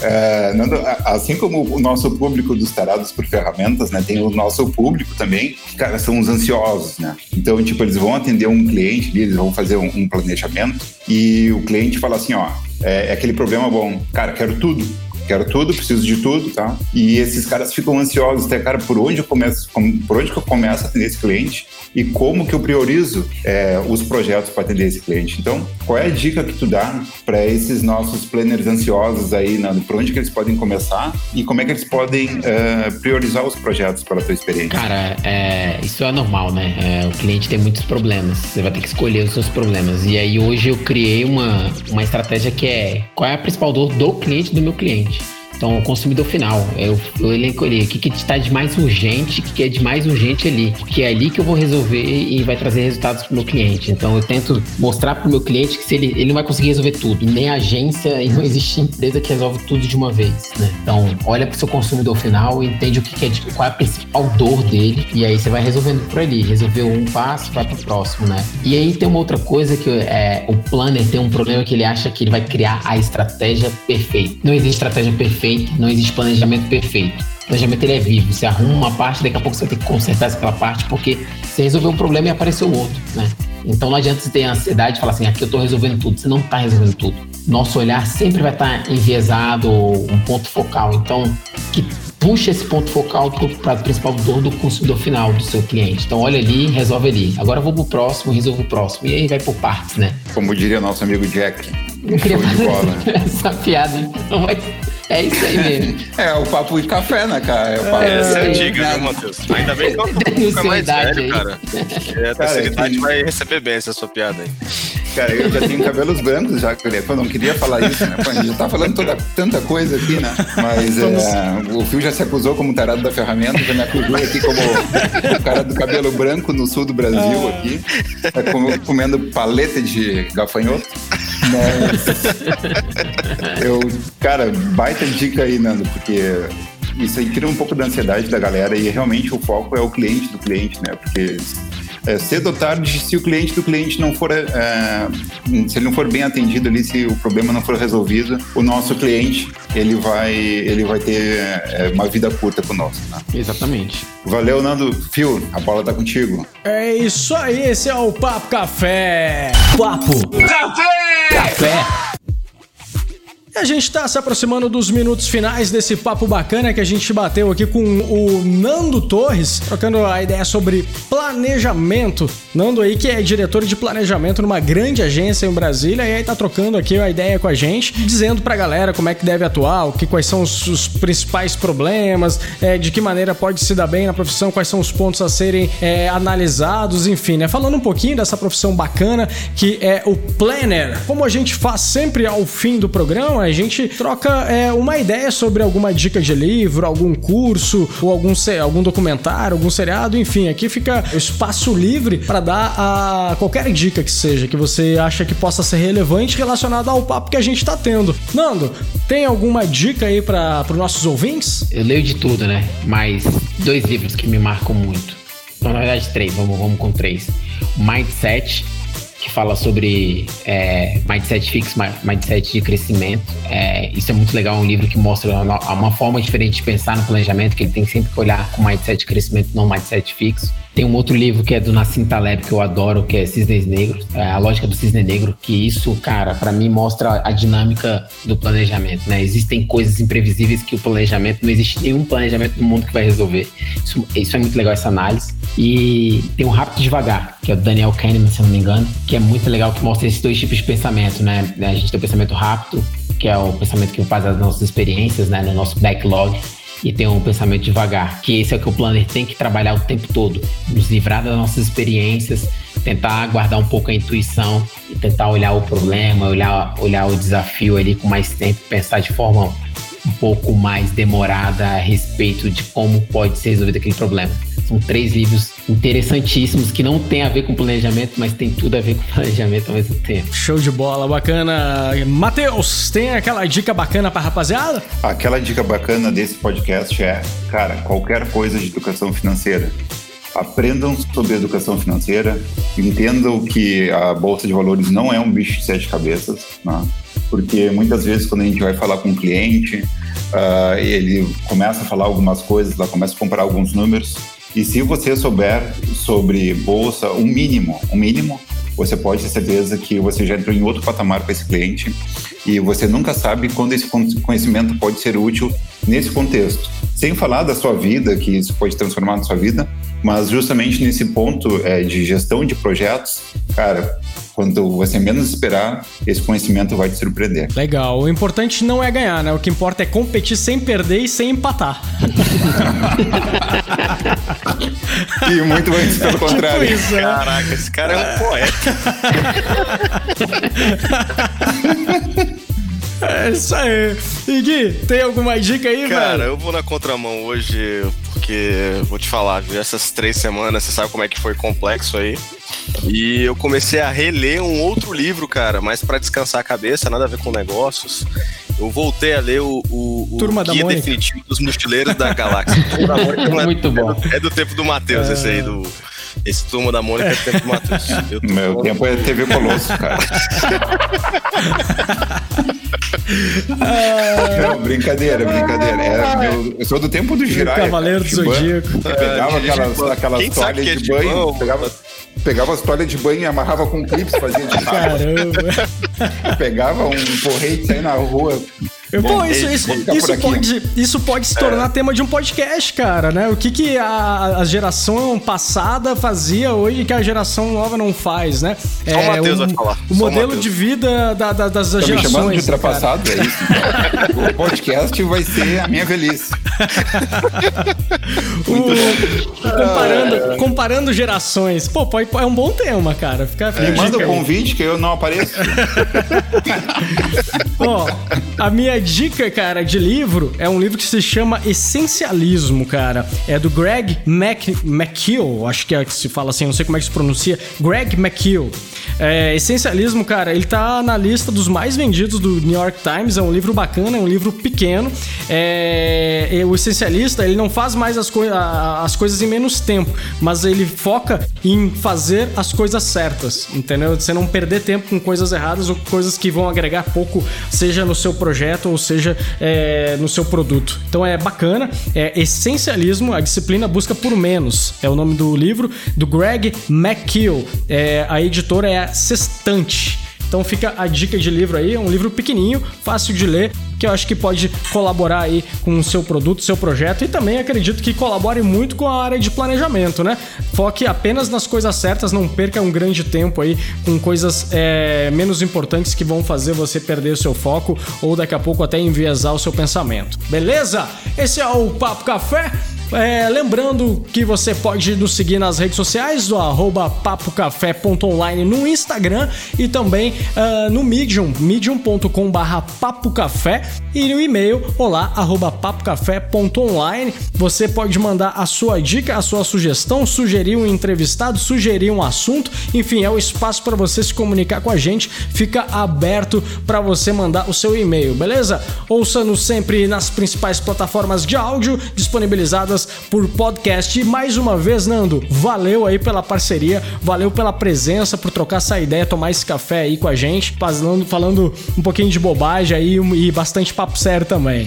[0.00, 4.70] É, Nando, assim como o nosso público dos tarados por ferramentas, né, tem o nosso
[4.70, 7.16] público também, cara, são os ansiosos, né?
[7.36, 11.62] Então, tipo, eles vão atender um cliente, eles vão fazer um, um planejamento e o
[11.62, 14.86] cliente fala assim, ó, é, é aquele problema bom, cara, quero tudo.
[15.26, 16.76] Quero tudo, preciso de tudo, tá?
[16.94, 19.68] E esses caras ficam ansiosos, até, cara, por onde eu começo,
[20.06, 23.80] por onde que eu começo a atender esse cliente e como que eu priorizo é,
[23.88, 25.40] os projetos para atender esse cliente.
[25.40, 29.80] Então, qual é a dica que tu dá para esses nossos planners ansiosos aí, Nando?
[29.80, 33.54] Por onde que eles podem começar e como é que eles podem uh, priorizar os
[33.54, 34.78] projetos para a tua experiência?
[34.78, 36.76] Cara, é, isso é normal, né?
[36.78, 38.38] É, o cliente tem muitos problemas.
[38.38, 40.04] Você vai ter que escolher os seus problemas.
[40.04, 43.92] E aí hoje eu criei uma, uma estratégia que é qual é a principal dor
[43.94, 45.15] do cliente do meu cliente.
[45.56, 49.42] Então, o consumidor final, eu, eu elenco ali o que, está de mais urgente, o
[49.42, 52.56] que, é de mais urgente ali, que é ali que eu vou resolver e vai
[52.56, 53.90] trazer resultados para o meu cliente.
[53.90, 56.68] Então, eu tento mostrar para o meu cliente que se ele, ele não vai conseguir
[56.68, 60.52] resolver tudo, nem agência e não existe empresa que resolve tudo de uma vez.
[60.58, 60.70] Né?
[60.82, 63.74] Então, olha para o seu consumidor final, entende o que, que é, qual é a
[63.74, 66.42] principal dor dele e aí você vai resolvendo por ali.
[66.42, 68.44] Resolveu um passo, vai para o próximo, né?
[68.62, 71.84] E aí tem uma outra coisa que é, o planner tem um problema que ele
[71.84, 74.36] acha que ele vai criar a estratégia perfeita.
[74.44, 75.45] Não existe estratégia perfeita
[75.78, 77.24] não existe planejamento perfeito.
[77.44, 78.32] O planejamento ele é vivo.
[78.32, 81.62] Você arruma uma parte, daqui a pouco você ter que consertar aquela parte, porque você
[81.62, 83.30] resolveu um problema e apareceu outro, né?
[83.64, 86.18] Então não adianta você ter ansiedade e falar assim, aqui eu estou resolvendo tudo.
[86.18, 87.16] Você não está resolvendo tudo.
[87.46, 90.94] Nosso olhar sempre vai estar tá enviesado, um ponto focal.
[90.94, 91.24] Então,
[91.72, 91.84] que
[92.18, 96.06] puxa esse ponto focal para o principal dor do consumidor final, do seu cliente.
[96.06, 97.34] Então, olha ali, resolve ali.
[97.38, 99.08] Agora eu vou pro próximo, resolvo o próximo.
[99.08, 100.14] E aí vai por partes, né?
[100.34, 101.68] Como diria nosso amigo Jack.
[102.08, 104.58] Não queria fazer essa piada, então, mas
[105.08, 105.98] é isso aí mesmo.
[106.18, 107.70] é, o papo de café, né, cara?
[107.70, 109.38] É o papo é, essa é antiga, viu, Matheus?
[109.50, 111.30] Ainda bem que eu tô ficar mais velho, aí.
[111.30, 111.60] cara.
[112.16, 114.50] É, a terceira idade vai receber bem essa sua piada aí.
[115.16, 118.16] Cara, eu já tenho cabelos brancos já, eu não queria falar isso, né?
[118.18, 120.34] a gente tá falando toda, tanta coisa aqui, né?
[120.56, 124.40] Mas é, o Fio já se acusou como tarado da ferramenta, já me acusou aqui
[124.40, 127.48] como o cara do cabelo branco no sul do Brasil ah.
[127.48, 127.80] aqui,
[128.30, 128.42] tá
[128.84, 130.86] comendo paleta de gafanhoto.
[131.52, 132.04] Mas
[133.62, 133.80] eu,
[134.20, 136.20] cara, baita dica aí, Nando, porque
[136.98, 139.90] isso aí tira um pouco da ansiedade da galera e realmente o foco é o
[139.90, 140.96] cliente do cliente, né?
[140.96, 141.36] Porque
[142.06, 145.08] é, cedo ou tarde, se o cliente do cliente não for, é,
[145.68, 148.94] se ele não for bem atendido ali, se o problema não for resolvido, o nosso
[148.94, 153.02] cliente ele vai, ele vai ter é, uma vida curta conosco.
[153.10, 153.18] Né?
[153.34, 154.06] Exatamente.
[154.24, 154.92] Valeu, Nando.
[155.12, 156.46] Fio, a bola tá contigo.
[156.64, 159.52] É isso aí, esse é o Papo Café.
[159.76, 161.28] Papo Café!
[161.30, 162.15] Café!
[163.56, 167.50] A gente está se aproximando dos minutos finais desse papo bacana que a gente bateu
[167.50, 172.28] aqui com o Nando Torres, trocando a ideia sobre planejamento.
[172.54, 176.36] Nando aí que é diretor de planejamento numa grande agência em Brasília e aí tá
[176.36, 179.90] trocando aqui a ideia com a gente, dizendo pra galera como é que deve atuar,
[179.92, 184.06] que, quais são os, os principais problemas, é, de que maneira pode se dar bem
[184.06, 187.48] na profissão, quais são os pontos a serem é, analisados, enfim, né?
[187.48, 190.98] Falando um pouquinho dessa profissão bacana que é o planner.
[191.06, 195.30] Como a gente faz sempre ao fim do programa, a gente troca é, uma ideia
[195.30, 200.48] sobre alguma dica de livro, algum curso, ou algum, algum documentário, algum seriado, enfim.
[200.48, 205.34] Aqui fica espaço livre para dar a qualquer dica que seja, que você acha que
[205.34, 208.14] possa ser relevante relacionada ao papo que a gente tá tendo.
[208.34, 208.72] Nando,
[209.08, 211.66] tem alguma dica aí para os nossos ouvintes?
[211.70, 212.68] Eu leio de tudo, né?
[212.84, 213.24] Mas
[213.60, 215.16] dois livros que me marcam muito.
[215.58, 217.28] Então, na verdade, três, vamos, vamos com três.
[217.76, 218.64] Mindset
[219.26, 223.24] que fala sobre é, mindset fixo, mindset de crescimento.
[223.50, 226.62] É, isso é muito legal, é um livro que mostra uma, uma, forma diferente de
[226.62, 230.14] pensar no planejamento, que ele tem sempre que olhar com mindset de crescimento, não mindset
[230.14, 230.54] fixo.
[230.76, 233.66] Tem um outro livro que é do Nassim Taleb, que eu adoro, que é Cisnes
[233.66, 238.06] Negros, é a lógica do cisne negro, que isso, cara, para mim mostra a dinâmica
[238.26, 239.22] do planejamento, né?
[239.22, 243.48] Existem coisas imprevisíveis que o planejamento, não existe nenhum planejamento no mundo que vai resolver.
[243.82, 245.32] Isso, isso é muito legal, essa análise.
[245.56, 249.14] E tem um Rápido Devagar, que é o Daniel Kahneman, se não me engano, que
[249.14, 251.48] é muito legal, que mostra esses dois tipos de pensamento, né?
[251.60, 252.84] A gente tem o pensamento rápido,
[253.20, 255.42] que é o pensamento que faz as nossas experiências, né?
[255.42, 256.36] No nosso backlog
[256.82, 259.74] e ter um pensamento devagar, que esse é o que o planner tem que trabalhar
[259.74, 262.48] o tempo todo, nos livrar das nossas experiências,
[262.82, 267.76] tentar guardar um pouco a intuição e tentar olhar o problema, olhar, olhar o desafio
[267.76, 269.54] ali com mais tempo, pensar de forma
[270.06, 274.30] um pouco mais demorada a respeito de como pode ser resolvido aquele problema.
[274.66, 278.80] São três livros interessantíssimos que não tem a ver com planejamento, mas tem tudo a
[278.80, 280.34] ver com planejamento ao mesmo tempo.
[280.34, 281.92] Show de bola, bacana.
[282.06, 284.82] Matheus, tem aquela dica bacana para rapaziada?
[285.02, 289.70] Aquela dica bacana desse podcast é, cara, qualquer coisa de educação financeira
[290.34, 292.38] aprendam sobre educação financeira,
[292.76, 296.86] entendam que a bolsa de valores não é um bicho de sete cabeças, né?
[297.30, 301.84] Porque muitas vezes quando a gente vai falar com um cliente, uh, ele começa a
[301.84, 304.16] falar algumas coisas, ela começa a comparar alguns números,
[304.56, 308.40] e se você souber sobre bolsa, um mínimo, um mínimo,
[308.74, 311.94] você pode ter certeza que você já entrou em outro patamar com esse cliente
[312.44, 313.86] E você nunca sabe quando esse
[314.22, 315.52] conhecimento pode ser útil
[315.86, 316.70] nesse contexto.
[316.94, 319.68] Sem falar da sua vida, que isso pode transformar na sua vida,
[320.02, 323.20] mas justamente nesse ponto é, de gestão de projetos,
[323.54, 323.98] cara,
[324.36, 327.48] quando você menos esperar, esse conhecimento vai te surpreender.
[327.56, 328.02] Legal.
[328.02, 329.32] O importante não é ganhar, né?
[329.32, 331.80] O que importa é competir sem perder e sem empatar.
[335.32, 336.68] e muito antes pelo tipo contrário.
[336.68, 337.00] Tipo isso, né?
[337.00, 338.52] Caraca, esse cara é um poeta.
[342.98, 343.94] É isso aí.
[344.26, 346.30] E Gui, tem alguma dica aí, Cara, velho?
[346.30, 347.84] eu vou na contramão hoje,
[348.16, 352.18] porque vou te falar, essas três semanas, você sabe como é que foi complexo aí.
[352.84, 357.04] E eu comecei a reler um outro livro, cara, mais para descansar a cabeça, nada
[357.04, 358.04] a ver com negócios.
[358.58, 362.64] Eu voltei a ler o, o, o Turma Guia Definitivo dos Mochileiros da Galáxia.
[363.44, 363.94] Muito bom.
[364.12, 365.12] É do tempo do Matheus, é...
[365.12, 365.62] esse aí do.
[366.24, 367.88] Esse turma da Mônica é tempo do Matheus.
[368.22, 369.98] Meu tempo é TV Colosso, cara.
[374.42, 375.82] Não, brincadeira, brincadeira.
[375.82, 377.64] É, meu, eu sou do tempo do Jiraiya.
[377.64, 378.68] Cavaleiro do Zodíaco.
[378.82, 381.72] Pegava aquelas, aquelas toalhas de banho, pegava,
[382.24, 385.42] pegava as toalhas de banho e amarrava com clips, fazia de Caramba!
[386.36, 388.40] Pegava um porrete aí na rua.
[389.02, 391.68] Pô, isso, isso, isso, pode, isso pode se tornar é.
[391.68, 393.28] tema de um podcast, cara, né?
[393.28, 398.42] O que, que a, a, geração passada fazia hoje que a geração nova não faz,
[398.42, 398.56] né?
[398.56, 399.76] Só é, o Matheus vai falar.
[399.90, 402.04] O modelo de vida da, da, das tá gerações.
[402.04, 403.20] Me chamando de ultrapassado, cara.
[403.20, 403.36] é isso.
[404.10, 404.24] Então.
[404.30, 406.32] o podcast vai ser a minha velhice.
[408.46, 411.66] o, comparando, comparando gerações.
[411.66, 413.26] Pô, pode, é um bom tema, cara.
[413.26, 415.34] Fica, fica Me manda o um convite que eu não apareço.
[417.58, 417.88] Ó,
[418.38, 423.08] a minha dica, cara, de livro é um livro que se chama Essencialismo, cara.
[423.26, 426.76] É do Greg Mac, McKeown, acho que é que se fala assim, não sei como
[426.76, 427.38] é que se pronuncia.
[427.60, 428.50] Greg McKeown.
[428.98, 433.16] É, Essencialismo, cara, ele tá na lista dos mais vendidos do New York Times.
[433.18, 434.90] É um livro bacana, é um livro pequeno.
[435.28, 440.44] É, o essencialista, ele não faz mais as, coi as coisas em menos tempo, mas
[440.44, 443.98] ele foca em fazer as coisas certas, entendeu?
[443.98, 447.94] Você não perder tempo com coisas erradas ou coisas que vão agregar pouco, seja no
[447.94, 450.80] seu projeto ou seja é, no seu produto.
[450.88, 455.70] Então é bacana, é Essencialismo, a disciplina busca por menos, é o nome do livro,
[455.96, 457.44] do Greg McKeown.
[457.68, 460.05] É, a editora é a Sextante.
[460.28, 463.86] Então fica a dica de livro aí, é um livro pequenininho, fácil de ler, que
[463.86, 467.82] eu acho que pode colaborar aí com o seu produto, seu projeto e também acredito
[467.82, 470.16] que colabore muito com a área de planejamento, né?
[470.54, 475.42] Foque apenas nas coisas certas, não perca um grande tempo aí com coisas é, menos
[475.42, 479.34] importantes que vão fazer você perder o seu foco ou daqui a pouco até enviesar
[479.34, 480.18] o seu pensamento.
[480.28, 480.88] Beleza?
[481.16, 482.75] Esse é o Papo Café.
[482.92, 489.28] É, lembrando que você pode nos seguir nas redes sociais do arroba papocafé.online no Instagram
[489.58, 493.62] e também uh, no Medium, medium.com barra papocafé
[493.92, 497.12] e no e-mail olá arroba papocafé.online.
[497.34, 502.52] Você pode mandar a sua dica, a sua sugestão, sugerir um entrevistado, sugerir um assunto,
[502.72, 507.12] enfim, é o espaço para você se comunicar com a gente, fica aberto para você
[507.12, 508.62] mandar o seu e-mail, beleza?
[508.88, 514.00] Ouça-nos sempre nas principais plataformas de áudio disponibilizadas por podcast.
[514.00, 518.80] E mais uma vez, Nando, valeu aí pela parceria, valeu pela presença, por trocar essa
[518.80, 522.96] ideia, tomar esse café aí com a gente, falando, falando um pouquinho de bobagem aí
[522.96, 524.66] e bastante papo sério também.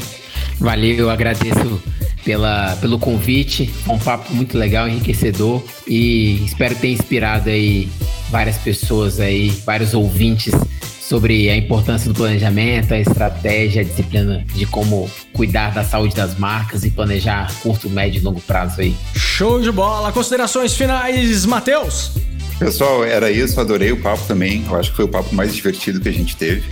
[0.59, 1.81] Valeu, eu agradeço
[2.23, 3.71] pela, pelo convite.
[3.87, 7.89] Um papo muito legal, enriquecedor e espero ter inspirado aí
[8.29, 10.53] várias pessoas aí, vários ouvintes
[11.01, 15.09] sobre a importância do planejamento, a estratégia, a disciplina de como
[15.39, 18.93] cuidar da saúde das marcas e planejar curto, médio e longo prazo aí.
[19.15, 20.11] Show de bola!
[20.11, 22.11] Considerações finais, Matheus?
[22.59, 24.65] Pessoal, era isso, adorei o papo também.
[24.67, 26.65] Eu acho que foi o papo mais divertido que a gente teve.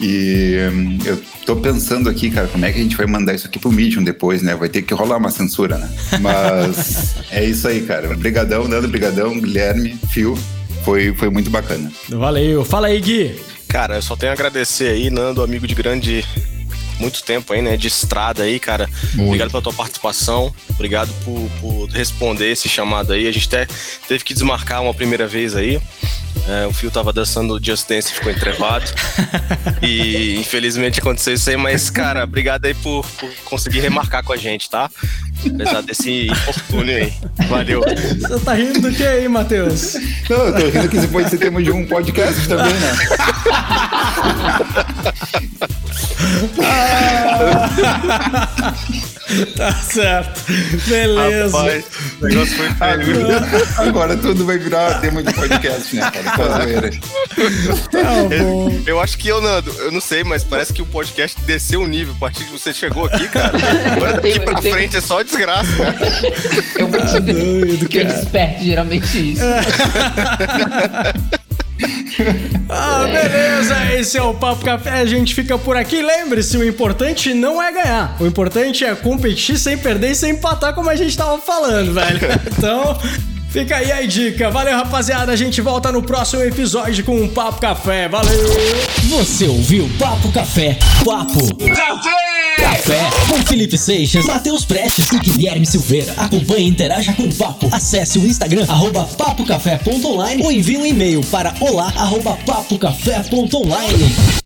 [0.00, 3.46] E hum, eu tô pensando aqui, cara, como é que a gente vai mandar isso
[3.46, 4.54] aqui pro Medium depois, né?
[4.54, 5.90] Vai ter que rolar uma censura, né?
[6.22, 8.10] Mas é isso aí, cara.
[8.10, 10.34] Obrigadão, Nando, obrigadão, Guilherme, Fio.
[10.82, 11.92] Foi, foi muito bacana.
[12.08, 12.64] Valeu.
[12.64, 13.38] Fala aí, Gui.
[13.68, 16.24] Cara, eu só tenho a agradecer aí, Nando, amigo de grande
[16.98, 17.76] muito tempo aí, né?
[17.76, 18.88] De estrada aí, cara.
[19.14, 19.26] Muito.
[19.26, 20.54] Obrigado pela tua participação.
[20.70, 23.26] Obrigado por, por, responder esse chamado aí.
[23.26, 23.66] A gente até
[24.08, 25.80] teve que desmarcar uma primeira vez aí.
[26.46, 28.84] É, o Fio tava dançando Just Dance e ficou entrevado.
[29.80, 34.36] e infelizmente aconteceu isso aí, mas, cara, obrigado aí por, por conseguir remarcar com a
[34.36, 34.90] gente, tá?
[35.46, 37.12] Apesar desse infortúnio aí.
[37.48, 37.80] Valeu.
[37.80, 39.94] Você tá rindo do que aí, Matheus?
[40.28, 42.92] Não, eu tô rindo que isso pode ser tema de um podcast também, né?
[49.56, 50.40] tá certo.
[50.86, 51.56] Beleza.
[51.56, 51.84] Rapaz,
[52.20, 53.26] o negócio foi feio.
[53.78, 56.62] Agora tudo vai virar tema de podcast, né, cara?
[56.62, 56.90] Zoeira.
[57.90, 58.82] Tá bom.
[58.86, 61.86] Eu acho que eu, Nando, eu não sei, mas parece que o podcast desceu o
[61.86, 63.56] nível a partir de você chegou aqui, cara.
[63.94, 65.96] Agora daqui pra frente é só desgraça, cara.
[66.78, 69.44] Eu vou te Doido, que eu desperto geralmente isso.
[72.68, 73.94] Ah, beleza.
[73.94, 74.90] Esse é o Papo Café.
[74.90, 76.02] A gente fica por aqui.
[76.02, 78.16] Lembre-se, o importante não é ganhar.
[78.20, 82.20] O importante é competir sem perder e sem empatar, como a gente tava falando, velho.
[82.56, 82.98] Então.
[83.54, 84.50] Fica aí a dica.
[84.50, 85.30] Valeu, rapaziada.
[85.30, 88.08] A gente volta no próximo episódio com um Papo Café.
[88.08, 88.48] Valeu!
[89.10, 90.76] Você ouviu Papo Café?
[91.04, 92.56] Papo Café!
[92.58, 92.98] Café
[93.28, 96.14] com Felipe Seixas, Matheus Prestes e Guilherme Silveira.
[96.16, 97.68] Acompanhe e interaja com o Papo.
[97.70, 104.42] Acesse o Instagram, arroba papocafé.online ou envie um e-mail para olá, arroba papocafé.online.